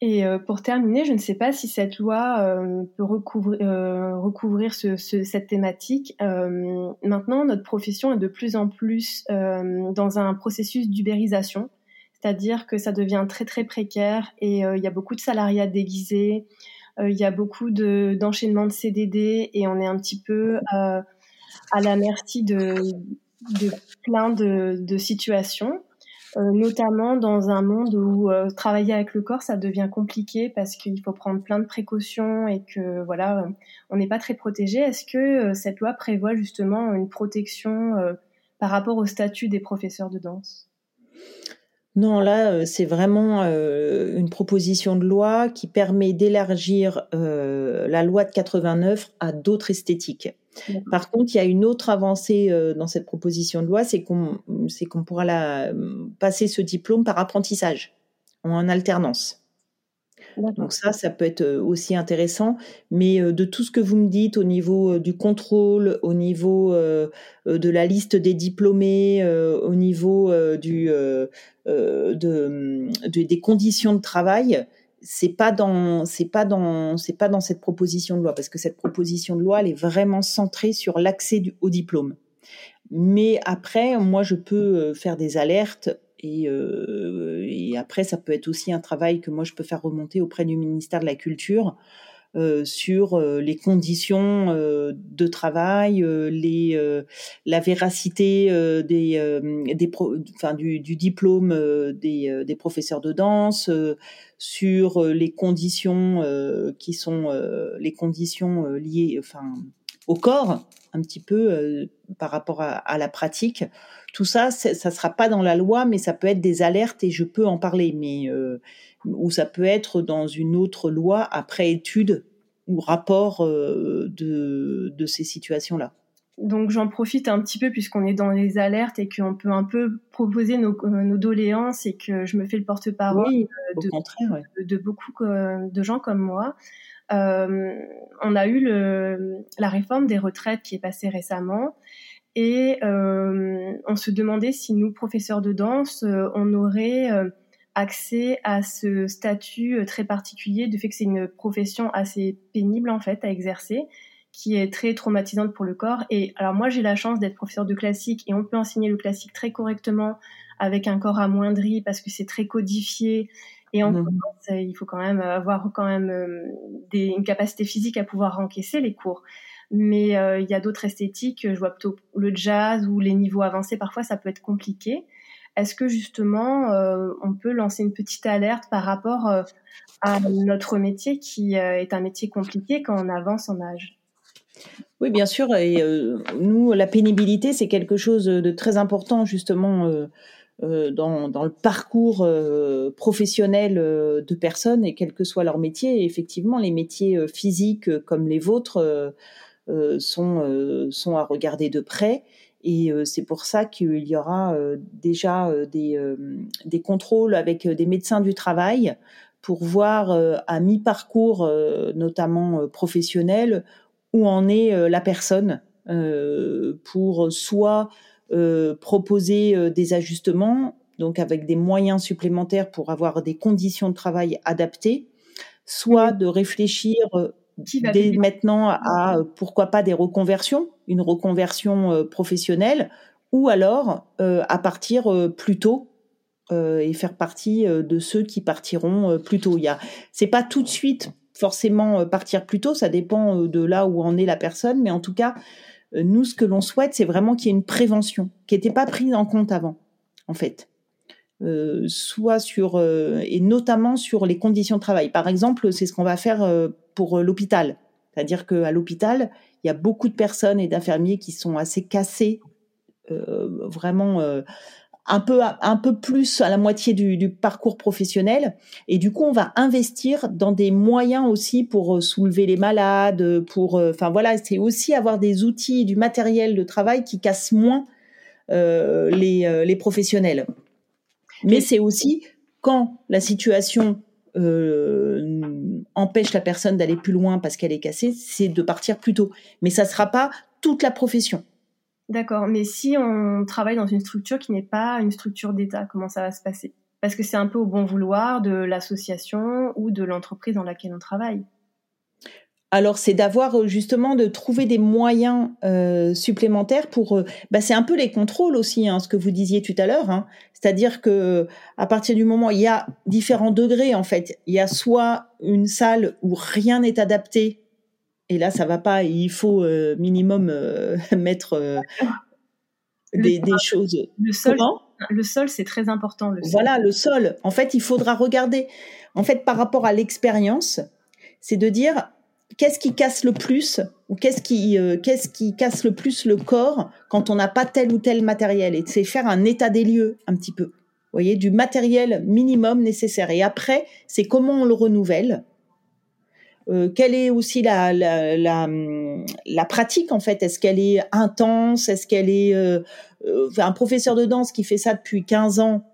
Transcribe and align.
Et 0.00 0.24
euh, 0.24 0.38
pour 0.38 0.62
terminer, 0.62 1.04
je 1.04 1.12
ne 1.12 1.18
sais 1.18 1.34
pas 1.34 1.50
si 1.52 1.66
cette 1.66 1.98
loi 1.98 2.38
euh, 2.40 2.84
peut 2.96 3.02
recouvrir, 3.02 3.60
euh, 3.62 4.16
recouvrir 4.16 4.72
ce, 4.72 4.96
ce, 4.96 5.24
cette 5.24 5.48
thématique. 5.48 6.16
maintenant, 6.20 7.44
notre 7.44 7.64
profession 7.64 8.12
est 8.12 8.18
de 8.18 8.28
plus 8.28 8.54
en 8.54 8.68
plus 8.68 9.24
dans 9.28 10.18
un 10.18 10.34
processus 10.34 10.88
d'ubérisation, 10.88 11.68
c'est-à-dire 12.20 12.66
que 12.66 12.78
ça 12.78 12.92
devient 12.92 13.26
très 13.28 13.44
très 13.44 13.64
précaire 13.64 14.32
et 14.38 14.60
il 14.60 14.82
y 14.82 14.86
a 14.86 14.90
beaucoup 14.90 15.14
de 15.14 15.20
salariats 15.20 15.66
déguisés, 15.66 16.46
il 17.00 17.16
y 17.16 17.24
a 17.24 17.30
beaucoup 17.30 17.70
d'enchaînements 17.70 18.66
de, 18.66 18.72
CDD 18.72 19.50
et 19.52 19.66
on 19.66 19.80
est 19.80 19.86
un 19.86 19.96
petit 19.96 20.20
peu 20.20 20.60
à 20.70 21.80
la 21.80 21.96
merci 21.96 22.44
de, 22.44 22.74
de 23.60 23.70
plein 24.04 24.30
de, 24.30 24.76
de 24.80 24.96
situations. 24.96 25.82
Euh, 26.36 26.52
notamment 26.52 27.16
dans 27.16 27.48
un 27.48 27.62
monde 27.62 27.94
où 27.94 28.30
euh, 28.30 28.50
travailler 28.50 28.92
avec 28.92 29.14
le 29.14 29.22
corps, 29.22 29.42
ça 29.42 29.56
devient 29.56 29.88
compliqué 29.90 30.50
parce 30.50 30.76
qu'il 30.76 31.00
faut 31.02 31.12
prendre 31.12 31.42
plein 31.42 31.58
de 31.58 31.64
précautions 31.64 32.46
et 32.46 32.62
que 32.64 33.02
voilà, 33.04 33.44
euh, 33.44 33.48
on 33.90 33.96
n'est 33.96 34.08
pas 34.08 34.18
très 34.18 34.34
protégé. 34.34 34.78
Est-ce 34.78 35.04
que 35.06 35.54
cette 35.54 35.80
loi 35.80 35.94
prévoit 35.94 36.34
justement 36.34 36.92
une 36.92 37.08
protection 37.08 37.94
par 38.58 38.70
rapport 38.70 38.96
au 38.98 39.06
statut 39.06 39.48
des 39.48 39.60
professeurs 39.60 40.10
de 40.10 40.18
danse? 40.18 40.67
Non, 41.98 42.20
là, 42.20 42.64
c'est 42.66 42.84
vraiment 42.84 43.42
une 43.42 44.30
proposition 44.30 44.96
de 44.96 45.04
loi 45.04 45.48
qui 45.48 45.66
permet 45.66 46.12
d'élargir 46.12 47.06
la 47.12 48.02
loi 48.02 48.24
de 48.24 48.30
89 48.30 49.10
à 49.20 49.32
d'autres 49.32 49.70
esthétiques. 49.70 50.34
Par 50.90 51.10
contre, 51.10 51.34
il 51.34 51.36
y 51.36 51.40
a 51.40 51.44
une 51.44 51.64
autre 51.64 51.90
avancée 51.90 52.48
euh, 52.50 52.74
dans 52.74 52.86
cette 52.86 53.06
proposition 53.06 53.62
de 53.62 53.66
loi, 53.66 53.84
c'est 53.84 54.02
qu'on 54.02 54.38
c'est 54.68 54.86
qu'on 54.86 55.04
pourra 55.04 55.24
la, 55.24 55.72
passer 56.18 56.48
ce 56.48 56.62
diplôme 56.62 57.04
par 57.04 57.18
apprentissage 57.18 57.94
en 58.44 58.68
alternance. 58.68 59.42
Donc 60.56 60.72
ça, 60.72 60.92
ça 60.92 61.10
peut 61.10 61.24
être 61.24 61.44
aussi 61.56 61.96
intéressant. 61.96 62.56
Mais 62.90 63.20
de 63.20 63.44
tout 63.44 63.62
ce 63.62 63.70
que 63.70 63.80
vous 63.80 63.96
me 63.96 64.08
dites 64.08 64.36
au 64.36 64.44
niveau 64.44 64.98
du 64.98 65.16
contrôle, 65.16 65.98
au 66.02 66.14
niveau 66.14 66.72
de 66.72 67.68
la 67.68 67.86
liste 67.86 68.16
des 68.16 68.34
diplômés, 68.34 69.24
au 69.26 69.74
niveau 69.74 70.30
de, 70.30 71.30
des 73.06 73.40
conditions 73.40 73.94
de 73.94 74.00
travail, 74.00 74.66
c'est 75.00 75.28
pas 75.28 75.52
dans 75.52 76.04
c'est 76.06 76.24
pas 76.24 76.44
dans 76.44 76.96
c'est 76.96 77.16
pas 77.16 77.28
dans 77.28 77.40
cette 77.40 77.60
proposition 77.60 78.16
de 78.16 78.22
loi 78.22 78.34
parce 78.34 78.48
que 78.48 78.58
cette 78.58 78.76
proposition 78.76 79.36
de 79.36 79.42
loi 79.42 79.60
elle 79.60 79.68
est 79.68 79.80
vraiment 79.80 80.22
centrée 80.22 80.72
sur 80.72 80.98
l'accès 80.98 81.40
au 81.60 81.70
diplôme. 81.70 82.16
Mais 82.90 83.40
après, 83.44 83.98
moi, 83.98 84.22
je 84.22 84.34
peux 84.34 84.94
faire 84.94 85.16
des 85.16 85.36
alertes 85.36 85.90
et, 86.20 86.48
euh, 86.48 87.44
et 87.48 87.76
après, 87.76 88.04
ça 88.04 88.16
peut 88.16 88.32
être 88.32 88.48
aussi 88.48 88.72
un 88.72 88.80
travail 88.80 89.20
que 89.20 89.30
moi 89.30 89.44
je 89.44 89.54
peux 89.54 89.64
faire 89.64 89.82
remonter 89.82 90.20
auprès 90.20 90.44
du 90.44 90.56
ministère 90.56 91.00
de 91.00 91.06
la 91.06 91.14
Culture 91.14 91.76
euh, 92.36 92.62
sur 92.66 93.14
euh, 93.14 93.40
les 93.40 93.56
conditions 93.56 94.50
euh, 94.50 94.92
de 94.94 95.26
travail, 95.26 96.04
les, 96.30 96.78
la 97.46 97.60
véracité 97.60 98.50
des, 98.82 99.64
des 99.74 99.90
enfin, 100.34 100.52
du, 100.52 100.78
du, 100.80 100.94
diplôme 100.94 101.48
des, 101.94 102.44
des, 102.44 102.56
professeurs 102.56 103.00
de 103.00 103.12
danse, 103.12 103.70
sur 104.36 105.04
les 105.04 105.32
conditions 105.32 106.22
qui 106.78 106.92
sont 106.92 107.30
les 107.80 107.92
conditions 107.94 108.66
liées, 108.72 109.16
enfin, 109.18 109.54
au 110.08 110.14
corps, 110.14 110.66
un 110.92 111.02
petit 111.02 111.20
peu 111.20 111.88
par 112.18 112.30
rapport 112.30 112.60
à, 112.60 112.72
à, 112.72 112.98
la 112.98 113.08
pratique. 113.08 113.64
Tout 114.12 114.24
ça, 114.24 114.50
ça 114.50 114.90
sera 114.90 115.10
pas 115.10 115.28
dans 115.28 115.42
la 115.42 115.54
loi, 115.54 115.84
mais 115.84 115.98
ça 115.98 116.12
peut 116.12 116.26
être 116.26 116.40
des 116.40 116.62
alertes 116.62 117.04
et 117.04 117.10
je 117.10 117.24
peux 117.24 117.46
en 117.46 117.58
parler. 117.58 117.94
Mais 117.96 118.28
ou 119.04 119.30
ça 119.30 119.46
peut 119.46 119.64
être 119.64 120.02
dans 120.02 120.26
une 120.26 120.56
autre 120.56 120.90
loi 120.90 121.22
après 121.22 121.70
étude 121.70 122.24
ou 122.66 122.80
rapport 122.80 123.44
euh, 123.44 124.08
de, 124.10 124.92
de 124.96 125.06
ces 125.06 125.24
situations-là. 125.24 125.92
Donc 126.36 126.70
j'en 126.70 126.86
profite 126.86 127.26
un 127.26 127.40
petit 127.40 127.58
peu 127.58 127.70
puisqu'on 127.70 128.06
est 128.06 128.14
dans 128.14 128.30
les 128.30 128.58
alertes 128.58 129.00
et 129.00 129.08
qu'on 129.08 129.34
peut 129.34 129.50
un 129.50 129.64
peu 129.64 129.98
proposer 130.12 130.56
nos, 130.56 130.76
euh, 130.84 131.02
nos, 131.02 131.16
doléances 131.16 131.84
et 131.86 131.96
que 131.96 132.26
je 132.26 132.36
me 132.36 132.46
fais 132.46 132.58
le 132.58 132.64
porte-parole 132.64 133.26
euh, 133.26 133.46
de, 133.82 134.64
de, 134.64 134.76
beaucoup 134.76 135.12
de 135.24 135.82
gens 135.82 135.98
comme 135.98 136.20
moi. 136.20 136.54
Euh, 137.12 137.74
on 138.22 138.36
a 138.36 138.46
eu 138.46 138.60
le, 138.60 139.44
la 139.58 139.68
réforme 139.68 140.06
des 140.06 140.18
retraites 140.18 140.62
qui 140.62 140.74
est 140.74 140.80
passée 140.80 141.08
récemment 141.08 141.76
et 142.34 142.78
euh, 142.84 143.72
on 143.86 143.96
se 143.96 144.10
demandait 144.10 144.52
si 144.52 144.74
nous, 144.74 144.92
professeurs 144.92 145.40
de 145.40 145.52
danse, 145.52 146.04
on 146.34 146.52
aurait 146.52 147.08
accès 147.78 148.40
à 148.42 148.62
ce 148.62 149.06
statut 149.06 149.78
euh, 149.78 149.84
très 149.84 150.02
particulier 150.02 150.66
du 150.66 150.78
fait 150.78 150.88
que 150.88 150.96
c'est 150.96 151.04
une 151.04 151.28
profession 151.28 151.90
assez 151.90 152.36
pénible 152.52 152.90
en 152.90 152.98
fait 152.98 153.24
à 153.24 153.30
exercer 153.30 153.84
qui 154.32 154.56
est 154.56 154.72
très 154.72 154.94
traumatisante 154.94 155.54
pour 155.54 155.64
le 155.64 155.74
corps. 155.74 156.04
Et 156.10 156.32
alors 156.36 156.54
moi 156.54 156.70
j'ai 156.70 156.82
la 156.82 156.96
chance 156.96 157.20
d'être 157.20 157.36
professeur 157.36 157.64
de 157.66 157.74
classique 157.74 158.24
et 158.26 158.34
on 158.34 158.44
peut 158.44 158.56
enseigner 158.56 158.88
le 158.88 158.96
classique 158.96 159.32
très 159.32 159.52
correctement 159.52 160.18
avec 160.58 160.88
un 160.88 160.98
corps 160.98 161.20
amoindri 161.20 161.80
parce 161.80 162.00
que 162.00 162.10
c'est 162.10 162.26
très 162.26 162.46
codifié 162.46 163.30
et 163.72 163.82
en 163.82 163.92
mmh. 163.92 164.08
il 164.50 164.74
faut 164.74 164.86
quand 164.86 164.98
même 164.98 165.20
avoir 165.20 165.70
quand 165.74 165.86
même 165.86 166.10
euh, 166.10 166.44
des, 166.90 167.06
une 167.06 167.24
capacité 167.24 167.64
physique 167.64 167.96
à 167.96 168.04
pouvoir 168.04 168.38
encaisser 168.40 168.80
les 168.80 168.94
cours 168.94 169.22
mais 169.70 170.16
euh, 170.16 170.40
il 170.40 170.48
y 170.48 170.54
a 170.54 170.60
d'autres 170.60 170.84
esthétiques 170.84 171.46
je 171.48 171.58
vois 171.58 171.70
plutôt 171.70 171.96
le 172.16 172.34
jazz 172.34 172.86
ou 172.88 173.00
les 173.00 173.14
niveaux 173.14 173.42
avancés 173.42 173.76
parfois 173.76 174.02
ça 174.02 174.16
peut 174.16 174.28
être 174.28 174.40
compliqué 174.40 175.04
est-ce 175.58 175.74
que 175.74 175.88
justement 175.88 176.72
euh, 176.72 177.10
on 177.20 177.34
peut 177.34 177.50
lancer 177.50 177.82
une 177.82 177.92
petite 177.92 178.24
alerte 178.26 178.64
par 178.70 178.84
rapport 178.84 179.26
euh, 179.26 179.42
à 180.00 180.20
notre 180.20 180.78
métier 180.78 181.18
qui 181.18 181.58
euh, 181.58 181.80
est 181.80 181.92
un 181.92 182.00
métier 182.00 182.28
compliqué 182.28 182.80
quand 182.80 182.94
on 182.96 183.08
avance 183.08 183.48
en 183.48 183.60
âge? 183.60 183.98
Oui, 185.00 185.10
bien 185.10 185.26
sûr. 185.26 185.52
Et 185.56 185.82
nous, 186.40 186.72
la 186.72 186.86
pénibilité, 186.88 187.52
c'est 187.52 187.68
quelque 187.68 187.96
chose 187.96 188.24
de 188.24 188.50
très 188.50 188.76
important 188.76 189.24
justement. 189.24 189.88
Dans, 190.60 191.28
dans, 191.28 191.44
le 191.44 191.50
parcours 191.50 192.28
professionnel 192.96 193.74
de 193.74 194.34
personnes 194.34 194.84
et 194.84 194.94
quel 194.94 195.12
que 195.12 195.24
soit 195.24 195.44
leur 195.44 195.58
métier. 195.58 196.04
Effectivement, 196.04 196.58
les 196.58 196.72
métiers 196.72 197.28
physiques 197.28 197.98
comme 198.00 198.26
les 198.26 198.40
vôtres 198.40 199.14
sont, 199.98 200.88
sont 200.90 201.16
à 201.16 201.24
regarder 201.24 201.70
de 201.70 201.80
près. 201.80 202.24
Et 202.64 202.92
c'est 203.04 203.22
pour 203.22 203.44
ça 203.44 203.66
qu'il 203.66 204.04
y 204.04 204.16
aura 204.16 204.56
déjà 205.00 205.48
des, 205.66 205.96
des, 206.64 206.80
contrôles 206.82 207.36
avec 207.36 207.68
des 207.68 207.86
médecins 207.86 208.20
du 208.20 208.34
travail 208.34 208.96
pour 209.42 209.62
voir 209.64 210.10
à 210.46 210.60
mi-parcours, 210.60 211.48
notamment 211.94 212.66
professionnel, 212.66 213.64
où 214.12 214.26
en 214.26 214.48
est 214.48 214.88
la 214.88 215.00
personne 215.00 215.60
pour 216.84 217.32
soit 217.32 217.88
proposer 218.80 219.70
des 219.70 219.94
ajustements, 219.94 220.76
donc 220.98 221.18
avec 221.18 221.46
des 221.46 221.56
moyens 221.56 222.02
supplémentaires 222.02 222.70
pour 222.70 222.90
avoir 222.90 223.22
des 223.22 223.36
conditions 223.36 223.88
de 223.88 223.94
travail 223.94 224.38
adaptées, 224.44 225.08
soit 225.64 226.12
de 226.12 226.26
réfléchir 226.26 226.96
dès 227.92 228.12
maintenant 228.12 228.68
à 228.70 229.18
pourquoi 229.36 229.66
pas 229.66 229.82
des 229.82 229.92
reconversions, 229.92 230.68
une 230.86 231.00
reconversion 231.00 231.92
euh, 231.92 232.04
professionnelle, 232.04 232.90
ou 233.32 233.48
alors 233.48 234.06
euh, 234.20 234.42
à 234.48 234.58
partir 234.58 235.12
euh, 235.12 235.28
plus 235.28 235.58
tôt 235.58 235.92
et 236.50 236.94
faire 236.94 237.14
partie 237.14 237.66
de 237.66 237.98
ceux 237.98 238.22
qui 238.22 238.40
partiront 238.40 239.18
plus 239.18 239.38
tôt. 239.38 239.58
Il 239.58 239.64
y 239.64 239.68
a, 239.68 239.78
c'est 240.12 240.28
pas 240.28 240.42
tout 240.42 240.62
de 240.62 240.68
suite 240.68 241.12
forcément 241.34 242.06
partir 242.06 242.46
plus 242.46 242.58
tôt, 242.58 242.72
ça 242.72 242.88
dépend 242.88 243.42
de 243.42 243.62
là 243.62 243.86
où 243.86 244.00
en 244.00 244.16
est 244.16 244.24
la 244.24 244.36
personne, 244.36 244.80
mais 244.80 244.90
en 244.90 244.98
tout 244.98 245.12
cas, 245.12 245.34
nous, 245.92 246.24
ce 246.24 246.34
que 246.34 246.44
l'on 246.44 246.60
souhaite, 246.60 246.94
c'est 246.94 247.04
vraiment 247.04 247.34
qu'il 247.34 247.46
y 247.46 247.48
ait 247.48 247.56
une 247.56 247.64
prévention 247.64 248.30
qui 248.46 248.54
n'était 248.54 248.70
pas 248.70 248.86
prise 248.86 249.14
en 249.14 249.24
compte 249.24 249.52
avant, 249.52 249.76
en 250.26 250.34
fait. 250.34 250.68
Euh, 251.40 251.84
soit 251.86 252.40
sur 252.40 252.74
euh, 252.74 253.20
et 253.24 253.38
notamment 253.38 253.94
sur 253.94 254.26
les 254.26 254.38
conditions 254.38 254.74
de 254.74 254.80
travail. 254.80 255.10
Par 255.10 255.28
exemple, 255.28 255.72
c'est 255.72 255.86
ce 255.86 255.92
qu'on 255.92 256.02
va 256.02 256.16
faire 256.16 256.42
euh, 256.42 256.68
pour 256.96 257.20
l'hôpital. 257.20 257.76
C'est-à-dire 258.12 258.44
qu'à 258.44 258.72
l'hôpital, 258.72 259.30
il 259.62 259.68
y 259.68 259.70
a 259.70 259.74
beaucoup 259.74 260.08
de 260.08 260.14
personnes 260.14 260.58
et 260.58 260.66
d'infirmiers 260.66 261.18
qui 261.18 261.30
sont 261.30 261.56
assez 261.56 261.84
cassés, 261.84 262.40
vraiment 263.08 264.20
un 265.08 265.20
peu 265.20 265.40
un 265.42 265.76
peu 265.76 265.96
plus 265.96 266.40
à 266.40 266.48
la 266.48 266.58
moitié 266.58 266.92
du, 266.92 267.16
du, 267.16 267.30
parcours 267.30 267.76
professionnel. 267.76 268.56
Et 268.86 268.98
du 268.98 269.12
coup, 269.12 269.24
on 269.24 269.32
va 269.32 269.52
investir 269.56 270.28
dans 270.28 270.52
des 270.52 270.70
moyens 270.70 271.26
aussi 271.28 271.64
pour 271.64 272.02
soulever 272.02 272.46
les 272.46 272.56
malades, 272.56 273.40
pour 273.40 273.74
enfin 273.74 274.10
voilà, 274.10 274.36
c'est 274.38 274.58
aussi 274.58 274.94
avoir 274.94 275.18
des 275.18 275.44
outils, 275.44 275.84
du 275.84 275.96
matériel 275.96 276.54
de 276.54 276.62
travail 276.62 277.04
qui 277.04 277.20
cassent 277.20 277.52
moins 277.52 277.86
les, 278.50 279.62
les 279.64 279.76
professionnels. 279.76 280.46
Mais 281.44 281.60
c'est 281.60 281.78
aussi 281.78 282.22
quand 282.60 282.98
la 283.08 283.20
situation 283.20 284.00
euh, 284.36 285.82
empêche 285.94 286.32
la 286.32 286.40
personne 286.40 286.76
d'aller 286.76 286.96
plus 286.96 287.12
loin 287.12 287.38
parce 287.38 287.56
qu'elle 287.56 287.72
est 287.72 287.80
cassée, 287.80 288.12
c'est 288.12 288.48
de 288.48 288.62
partir 288.62 288.98
plus 288.98 289.14
tôt. 289.14 289.30
Mais 289.62 289.70
ça 289.70 289.84
ne 289.84 289.88
sera 289.88 290.06
pas 290.06 290.30
toute 290.60 290.82
la 290.82 290.90
profession. 290.90 291.44
D'accord, 292.08 292.46
mais 292.46 292.64
si 292.64 292.96
on 292.98 293.44
travaille 293.44 293.76
dans 293.76 293.86
une 293.86 294.00
structure 294.00 294.38
qui 294.38 294.52
n'est 294.52 294.62
pas 294.62 295.00
une 295.00 295.10
structure 295.10 295.52
d'État, 295.52 295.84
comment 295.84 296.08
ça 296.08 296.22
va 296.22 296.30
se 296.30 296.42
passer? 296.42 296.74
Parce 297.02 297.14
que 297.14 297.22
c'est 297.22 297.36
un 297.36 297.46
peu 297.46 297.58
au 297.58 297.66
bon 297.66 297.84
vouloir 297.84 298.40
de 298.40 298.50
l'association 298.50 299.72
ou 299.76 299.90
de 299.90 300.02
l'entreprise 300.02 300.54
dans 300.54 300.62
laquelle 300.62 300.94
on 300.94 300.98
travaille. 300.98 301.44
alors, 302.70 302.98
c'est 302.98 303.14
d'avoir 303.14 303.54
euh, 303.58 303.66
justement 303.66 304.14
de 304.14 304.26
trouver 304.26 304.66
des 304.66 304.78
moyens 304.78 305.50
euh, 305.64 306.12
supplémentaires 306.14 306.88
pour. 306.88 307.16
Euh, 307.16 307.24
bah, 307.50 307.60
c'est 307.60 307.74
un 307.74 307.82
peu 307.82 307.96
les 307.96 308.10
contrôles 308.10 308.56
aussi, 308.56 308.88
hein, 308.88 309.00
ce 309.00 309.08
que 309.08 309.16
vous 309.16 309.30
disiez 309.30 309.62
tout 309.62 309.74
à 309.78 309.86
l'heure. 309.86 310.10
Hein. 310.10 310.26
C'est-à-dire 310.54 311.00
que 311.00 311.46
à 311.76 311.86
partir 311.86 312.14
du 312.14 312.24
moment, 312.24 312.50
il 312.50 312.58
y 312.58 312.66
a 312.66 312.86
différents 313.06 313.52
degrés 313.52 313.94
en 313.94 314.02
fait. 314.02 314.38
Il 314.46 314.54
y 314.54 314.60
a 314.60 314.66
soit 314.66 315.28
une 315.40 315.66
salle 315.66 316.16
où 316.22 316.34
rien 316.34 316.80
n'est 316.80 316.98
adapté, 316.98 317.62
et 318.28 318.38
là 318.38 318.50
ça 318.50 318.64
va 318.64 318.78
pas. 318.78 319.02
Il 319.02 319.30
faut 319.30 319.64
minimum 319.96 320.52
mettre 321.16 321.82
des, 323.14 323.38
des, 323.38 323.52
choses. 323.62 323.96
Le 324.18 324.32
sol, 324.32 324.56
le 325.10 325.22
sol, 325.22 325.48
c'est 325.48 325.64
très 325.64 325.88
important. 325.88 326.30
Le 326.30 326.42
sol. 326.42 326.50
Voilà, 326.52 326.78
le 326.78 326.92
sol. 326.92 327.36
En 327.42 327.50
fait, 327.50 327.74
il 327.74 327.80
faudra 327.80 328.14
regarder. 328.14 328.66
En 329.14 329.22
fait, 329.22 329.44
par 329.44 329.56
rapport 329.56 329.86
à 329.86 329.92
l'expérience, 329.92 330.80
c'est 331.40 331.56
de 331.56 331.68
dire 331.68 332.10
qu'est-ce 332.56 332.78
qui 332.78 332.94
casse 332.94 333.24
le 333.24 333.32
plus 333.32 333.80
ou 334.08 334.16
qu'est-ce 334.16 334.42
qui, 334.42 334.78
euh, 334.78 334.96
qu'est-ce 334.96 335.28
qui 335.28 335.54
casse 335.54 335.84
le 335.84 335.94
plus 335.94 336.24
le 336.24 336.36
corps 336.36 336.90
quand 337.08 337.30
on 337.30 337.34
n'a 337.34 337.48
pas 337.48 337.64
tel 337.64 337.92
ou 337.92 337.98
tel 337.98 338.22
matériel 338.22 338.74
et 338.74 338.84
c'est 338.86 339.04
faire 339.04 339.26
un 339.26 339.44
état 339.44 339.70
des 339.70 339.84
lieux 339.84 340.18
un 340.26 340.34
petit 340.34 340.52
peu. 340.52 340.64
Vous 340.64 341.14
voyez, 341.14 341.36
du 341.36 341.50
matériel 341.50 342.22
minimum 342.26 342.82
nécessaire. 342.82 343.30
Et 343.30 343.42
après, 343.42 343.86
c'est 344.06 344.24
comment 344.24 344.62
on 344.62 344.64
le 344.64 344.74
renouvelle. 344.74 345.44
Euh, 346.68 346.90
quelle 346.90 347.14
est 347.14 347.30
aussi 347.30 347.62
la, 347.62 347.92
la 347.92 349.64
pratique 349.64 350.12
en 350.12 350.20
fait? 350.20 350.42
Est-ce 350.42 350.58
qu'elle 350.58 350.78
est 350.78 351.00
intense? 351.12 351.88
Est-ce 351.88 352.06
qu'elle 352.06 352.28
est, 352.28 352.54
euh, 352.54 352.80
euh 353.26 353.48
un 353.56 353.72
professeur 353.72 354.14
de 354.14 354.24
danse 354.24 354.52
qui 354.52 354.64
fait 354.64 354.76
ça 354.76 354.94
depuis 354.94 355.24
15 355.24 355.60
ans 355.60 355.84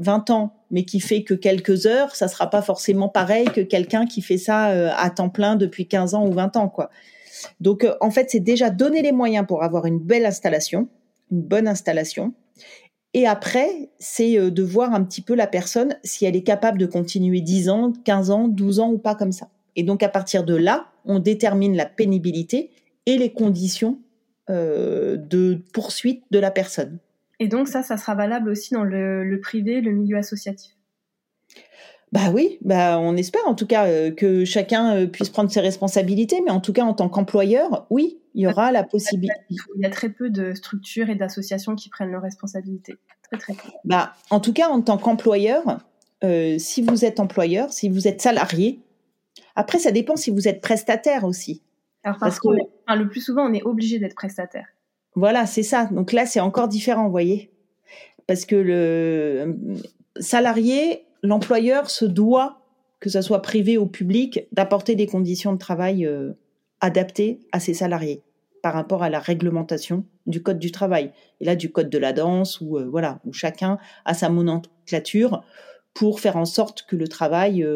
20 0.00 0.30
ans, 0.30 0.54
mais 0.70 0.84
qui 0.84 1.00
fait 1.00 1.24
que 1.24 1.34
quelques 1.34 1.86
heures, 1.86 2.14
ça 2.14 2.28
sera 2.28 2.50
pas 2.50 2.62
forcément 2.62 3.08
pareil 3.08 3.46
que 3.46 3.60
quelqu'un 3.60 4.06
qui 4.06 4.22
fait 4.22 4.38
ça 4.38 4.66
à 4.96 5.10
temps 5.10 5.28
plein 5.28 5.56
depuis 5.56 5.88
15 5.88 6.14
ans 6.14 6.24
ou 6.24 6.32
20 6.32 6.56
ans, 6.56 6.68
quoi? 6.68 6.88
Donc, 7.60 7.84
en 8.00 8.10
fait, 8.12 8.30
c'est 8.30 8.38
déjà 8.38 8.70
donner 8.70 9.02
les 9.02 9.10
moyens 9.10 9.44
pour 9.44 9.64
avoir 9.64 9.86
une 9.86 9.98
belle 9.98 10.24
installation, 10.24 10.86
une 11.32 11.42
bonne 11.42 11.66
installation. 11.66 12.32
Et 13.12 13.26
après, 13.26 13.90
c'est 13.98 14.36
de 14.52 14.62
voir 14.62 14.94
un 14.94 15.02
petit 15.02 15.20
peu 15.20 15.34
la 15.34 15.48
personne 15.48 15.96
si 16.04 16.24
elle 16.24 16.36
est 16.36 16.44
capable 16.44 16.78
de 16.78 16.86
continuer 16.86 17.40
10 17.40 17.68
ans, 17.68 17.92
15 18.04 18.30
ans, 18.30 18.46
12 18.46 18.78
ans 18.78 18.92
ou 18.92 18.98
pas 18.98 19.16
comme 19.16 19.32
ça. 19.32 19.48
Et 19.78 19.82
donc, 19.82 20.02
à 20.02 20.10
partir 20.10 20.44
de 20.44 20.54
là, 20.54 20.88
on 21.06 21.20
détermine 21.20 21.74
la 21.74 21.86
pénibilité 21.86 22.70
et 23.06 23.16
les 23.16 23.32
conditions 23.32 23.98
de 24.50 25.62
poursuite 25.74 26.24
de 26.30 26.38
la 26.38 26.50
personne. 26.50 27.00
Et 27.40 27.48
donc 27.48 27.68
ça, 27.68 27.82
ça 27.82 27.96
sera 27.96 28.14
valable 28.14 28.50
aussi 28.50 28.74
dans 28.74 28.84
le, 28.84 29.38
privé, 29.40 29.80
le 29.80 29.92
milieu 29.92 30.16
associatif. 30.16 30.72
Bah 32.10 32.30
oui, 32.32 32.58
bah 32.62 32.98
on 32.98 33.16
espère 33.16 33.46
en 33.46 33.54
tout 33.54 33.66
cas 33.66 33.86
euh, 33.86 34.10
que 34.10 34.46
chacun 34.46 34.96
euh, 34.96 35.06
puisse 35.06 35.28
prendre 35.28 35.50
ses 35.50 35.60
responsabilités, 35.60 36.40
mais 36.42 36.50
en 36.50 36.60
tout 36.60 36.72
cas 36.72 36.84
en 36.84 36.94
tant 36.94 37.10
qu'employeur, 37.10 37.86
oui, 37.90 38.18
il 38.34 38.44
y 38.44 38.46
aura 38.46 38.72
la 38.72 38.82
possibilité. 38.82 39.34
Il 39.50 39.82
y 39.82 39.84
a 39.84 39.90
très 39.90 40.08
peu 40.08 40.30
de 40.30 40.54
structures 40.54 41.10
et 41.10 41.16
d'associations 41.16 41.74
qui 41.74 41.90
prennent 41.90 42.10
leurs 42.10 42.22
responsabilités. 42.22 42.94
Très 43.30 43.38
très 43.38 43.52
peu. 43.52 43.68
Bah 43.84 44.14
en 44.30 44.40
tout 44.40 44.54
cas 44.54 44.68
en 44.68 44.80
tant 44.80 44.96
qu'employeur, 44.96 45.80
euh, 46.24 46.56
si 46.58 46.80
vous 46.80 47.04
êtes 47.04 47.20
employeur, 47.20 47.74
si 47.74 47.90
vous 47.90 48.08
êtes 48.08 48.22
salarié, 48.22 48.80
après 49.56 49.78
ça 49.78 49.90
dépend 49.90 50.16
si 50.16 50.30
vous 50.30 50.48
êtes 50.48 50.60
prestataire 50.60 51.24
aussi. 51.24 51.62
Alors 52.04 52.18
parce, 52.18 52.38
que 52.38 52.48
le 52.48 53.08
plus 53.08 53.20
souvent 53.20 53.48
on 53.48 53.52
est 53.52 53.62
obligé 53.62 53.98
d'être 53.98 54.14
prestataire. 54.14 54.66
Voilà, 55.18 55.46
c'est 55.46 55.64
ça. 55.64 55.86
Donc 55.86 56.12
là, 56.12 56.26
c'est 56.26 56.38
encore 56.38 56.68
différent, 56.68 57.06
vous 57.06 57.10
voyez. 57.10 57.50
Parce 58.28 58.44
que 58.44 58.54
le 58.54 58.72
euh, 58.72 59.52
salarié, 60.20 61.06
l'employeur 61.24 61.90
se 61.90 62.04
doit, 62.04 62.60
que 63.00 63.10
ce 63.10 63.20
soit 63.20 63.42
privé 63.42 63.78
ou 63.78 63.86
public, 63.86 64.46
d'apporter 64.52 64.94
des 64.94 65.06
conditions 65.06 65.52
de 65.52 65.58
travail 65.58 66.06
euh, 66.06 66.34
adaptées 66.80 67.40
à 67.50 67.58
ses 67.58 67.74
salariés 67.74 68.22
par 68.62 68.74
rapport 68.74 69.02
à 69.02 69.10
la 69.10 69.18
réglementation 69.18 70.04
du 70.26 70.40
code 70.40 70.60
du 70.60 70.70
travail. 70.70 71.10
Et 71.40 71.44
là, 71.44 71.56
du 71.56 71.72
code 71.72 71.90
de 71.90 71.98
la 71.98 72.12
danse, 72.12 72.60
où, 72.60 72.78
euh, 72.78 72.86
voilà, 72.88 73.18
où 73.24 73.32
chacun 73.32 73.78
a 74.04 74.14
sa 74.14 74.28
nomenclature 74.28 75.42
pour 75.94 76.20
faire 76.20 76.36
en 76.36 76.44
sorte 76.44 76.86
que 76.88 76.94
le 76.94 77.08
travail 77.08 77.66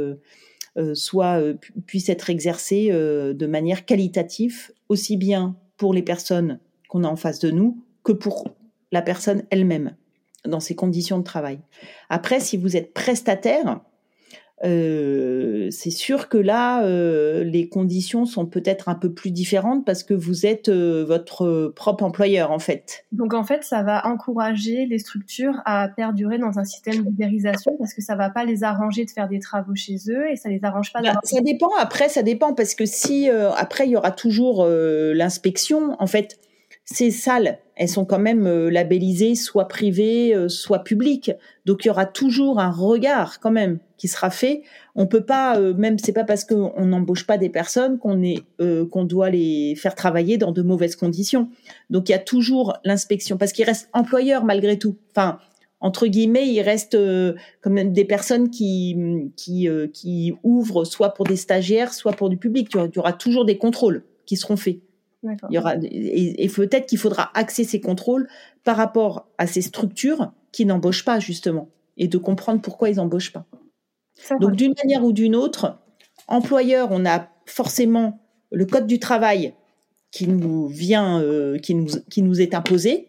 soit, 0.95 1.41
puisse 1.87 2.09
être 2.09 2.31
exercé 2.31 2.91
de 2.91 3.47
manière 3.47 3.85
qualitative, 3.85 4.73
aussi 4.89 5.17
bien 5.17 5.57
pour 5.77 5.95
les 5.95 6.03
personnes 6.03 6.59
qu'on 6.89 7.05
a 7.05 7.09
en 7.09 7.17
face 7.17 7.39
de 7.39 7.51
nous 7.51 7.83
que 8.03 8.13
pour 8.13 8.49
la 8.91 9.03
personne 9.03 9.45
elle-même 9.51 9.97
dans 10.45 10.61
ses 10.61 10.75
conditions 10.75 11.19
de 11.19 11.25
travail. 11.25 11.61
Après, 12.09 12.41
si 12.41 12.57
vous 12.57 12.77
êtes 12.77 12.93
prestataire, 12.93 13.81
euh, 14.65 15.69
c'est 15.71 15.91
sûr 15.91 16.29
que 16.29 16.38
là, 16.38 16.85
euh, 16.85 17.43
les 17.43 17.69
conditions 17.69 18.27
sont 18.27 18.47
peut-être 18.47 18.88
un 18.88 18.95
peu 18.95 19.12
plus 19.12 19.33
différentes 19.33 19.85
parce 19.85 20.05
que 20.05 20.15
vous 20.15 20.47
êtes 20.47 20.69
euh, 20.69 21.05
votre 21.05 21.73
propre 21.75 22.05
employeur 22.05 22.53
en 22.53 22.61
fait. 22.61 23.05
Donc 23.11 23.35
en 23.35 23.43
fait, 23.43 23.65
ça 23.65 23.83
va 23.83 24.07
encourager 24.07 24.87
les 24.87 24.99
structures 24.99 25.61
à 25.65 25.88
perdurer 25.88 26.38
dans 26.38 26.59
un 26.59 26.65
système 26.65 27.03
d'ubérisation 27.03 27.77
parce 27.79 27.93
que 27.93 28.03
ça 28.03 28.15
va 28.15 28.31
pas 28.31 28.45
les 28.45 28.62
arranger 28.62 29.05
de 29.05 29.11
faire 29.11 29.29
des 29.29 29.41
travaux 29.41 29.75
chez 29.75 29.97
eux 30.09 30.31
et 30.31 30.37
ça 30.37 30.49
les 30.49 30.61
arrange 30.62 30.93
pas. 30.93 31.03
Bah, 31.03 31.15
ça 31.25 31.41
dépend. 31.41 31.71
Après, 31.79 32.09
ça 32.09 32.23
dépend 32.23 32.55
parce 32.55 32.75
que 32.75 32.87
si 32.87 33.29
après 33.29 33.87
il 33.87 33.91
y 33.91 33.97
aura 33.97 34.12
toujours 34.12 34.67
l'inspection, 34.67 35.97
en 35.99 36.07
fait 36.07 36.38
ces 36.85 37.12
salles, 37.12 37.59
elles 37.77 37.88
sont 37.88 38.05
quand 38.05 38.18
même 38.18 38.47
euh, 38.47 38.71
labellisées 38.71 39.35
soit 39.35 39.68
privées, 39.68 40.35
euh, 40.35 40.49
soit 40.49 40.81
publiques. 40.81 41.31
Donc 41.64 41.85
il 41.85 41.88
y 41.88 41.90
aura 41.90 42.07
toujours 42.07 42.59
un 42.59 42.71
regard 42.71 43.38
quand 43.40 43.53
même 43.53 43.79
qui 43.97 44.09
sera 44.09 44.31
fait. 44.31 44.62
On 44.97 45.07
peut 45.07 45.25
pas, 45.25 45.59
euh, 45.59 45.75
même 45.75 45.99
c'est 45.99 46.12
pas 46.12 46.25
parce 46.25 46.45
qu'on 46.45 46.85
n'embauche 46.85 47.25
pas 47.27 47.38
des 47.38 47.49
personnes 47.49 47.99
qu'on 47.99 48.23
est 48.23 48.42
qu'on 48.90 49.05
doit 49.05 49.31
les 49.31 49.75
faire 49.77 49.95
travailler 49.95 50.38
dans 50.38 50.53
de 50.53 50.62
mauvaises 50.62 50.97
conditions. 50.97 51.49
Donc 51.88 52.09
il 52.09 52.12
y 52.12 52.16
a 52.16 52.18
toujours 52.18 52.77
l'inspection 52.85 53.37
parce 53.37 53.53
qu'il 53.53 53.64
reste 53.64 53.88
employeur 53.92 54.45
malgré 54.45 54.79
tout. 54.79 54.97
Enfin 55.12 55.38
entre 55.81 56.07
guillemets, 56.07 56.49
il 56.49 56.61
reste 56.62 56.97
comme 57.61 57.73
même 57.73 57.92
des 57.92 58.05
personnes 58.05 58.51
qui 58.51 58.97
qui 59.37 59.68
qui 59.92 60.35
ouvrent 60.42 60.85
soit 60.85 61.14
pour 61.14 61.27
des 61.27 61.37
stagiaires, 61.37 61.92
soit 61.95 62.12
pour 62.12 62.29
du 62.29 62.37
public. 62.37 62.68
Il 62.75 62.90
y 62.95 62.99
aura 62.99 63.12
toujours 63.12 63.45
des 63.45 63.59
contrôles 63.59 64.05
qui 64.27 64.37
seront 64.37 64.57
faits. 64.57 64.79
Il 65.23 65.55
y 65.55 65.59
aura, 65.59 65.75
et, 65.81 66.49
peut-être 66.49 66.87
qu'il 66.87 66.99
faudra 66.99 67.31
axer 67.35 67.65
ces 67.65 67.81
contrôles 67.81 68.29
par 68.65 68.77
rapport 68.77 69.29
à 69.39 69.47
ces 69.47 69.63
structures 69.63 70.33
qui 70.51 70.67
n'embauchent 70.67 71.05
pas, 71.05 71.21
justement, 71.21 71.69
et 71.97 72.09
de 72.09 72.19
comprendre 72.19 72.61
pourquoi 72.61 72.91
ils 72.91 72.97
n'embauchent 72.97 73.33
pas. 73.33 73.47
Donc, 74.41 74.57
d'une 74.57 74.75
manière 74.83 75.05
ou 75.05 75.13
d'une 75.13 75.37
autre, 75.37 75.79
employeur, 76.29 76.89
on 76.91 77.07
a 77.07 77.29
forcément 77.47 78.21
le 78.51 78.67
code 78.67 78.87
du 78.87 78.99
travail 78.99 79.55
qui 80.11 80.29
nous 80.29 80.69
vient, 80.69 81.21
euh, 81.21 81.59
qui, 81.59 81.75
nous, 81.75 81.89
qui 82.11 82.23
nous 82.23 82.41
est 82.41 82.55
imposé. 82.55 83.09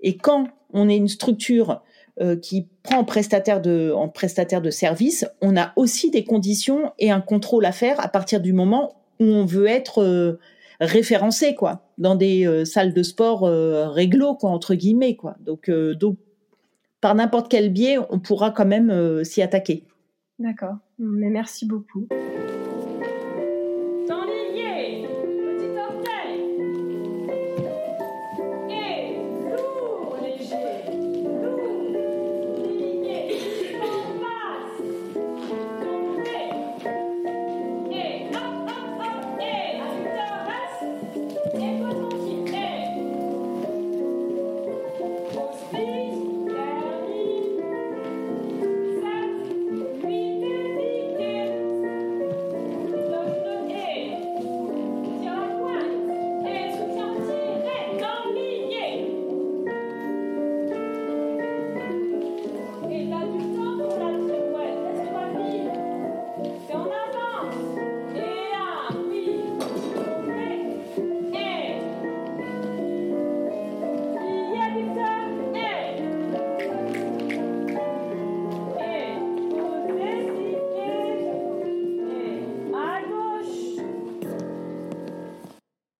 Et 0.00 0.16
quand 0.16 0.48
on 0.72 0.88
est 0.88 0.96
une 0.96 1.08
structure 1.08 1.82
euh, 2.20 2.36
qui 2.36 2.68
prend 2.82 2.98
en 2.98 3.04
prestataire 3.04 3.60
de, 3.60 3.92
en 3.94 4.08
prestataire 4.08 4.62
de 4.62 4.70
service, 4.70 5.26
on 5.40 5.56
a 5.56 5.72
aussi 5.76 6.10
des 6.10 6.24
conditions 6.24 6.92
et 6.98 7.10
un 7.10 7.20
contrôle 7.20 7.64
à 7.66 7.72
faire 7.72 8.02
à 8.02 8.08
partir 8.08 8.40
du 8.40 8.52
moment 8.52 9.02
où 9.20 9.24
on 9.24 9.44
veut 9.44 9.66
être 9.66 10.02
euh, 10.02 10.38
référencé 10.80 11.54
quoi 11.54 11.92
dans 11.98 12.14
des 12.14 12.46
euh, 12.46 12.64
salles 12.64 12.94
de 12.94 13.02
sport 13.02 13.44
euh, 13.44 13.88
réglo 13.88 14.34
quoi 14.34 14.50
entre 14.50 14.74
guillemets 14.74 15.16
quoi. 15.16 15.36
Donc 15.40 15.68
euh, 15.68 15.94
donc 15.94 16.16
par 17.00 17.14
n'importe 17.14 17.50
quel 17.50 17.72
biais 17.72 17.98
on 18.10 18.18
pourra 18.18 18.50
quand 18.50 18.66
même 18.66 19.24
s'y 19.24 19.40
attaquer. 19.42 19.84
D'accord. 20.38 20.76
Mais 20.98 21.30
merci 21.30 21.66
beaucoup 21.66 22.08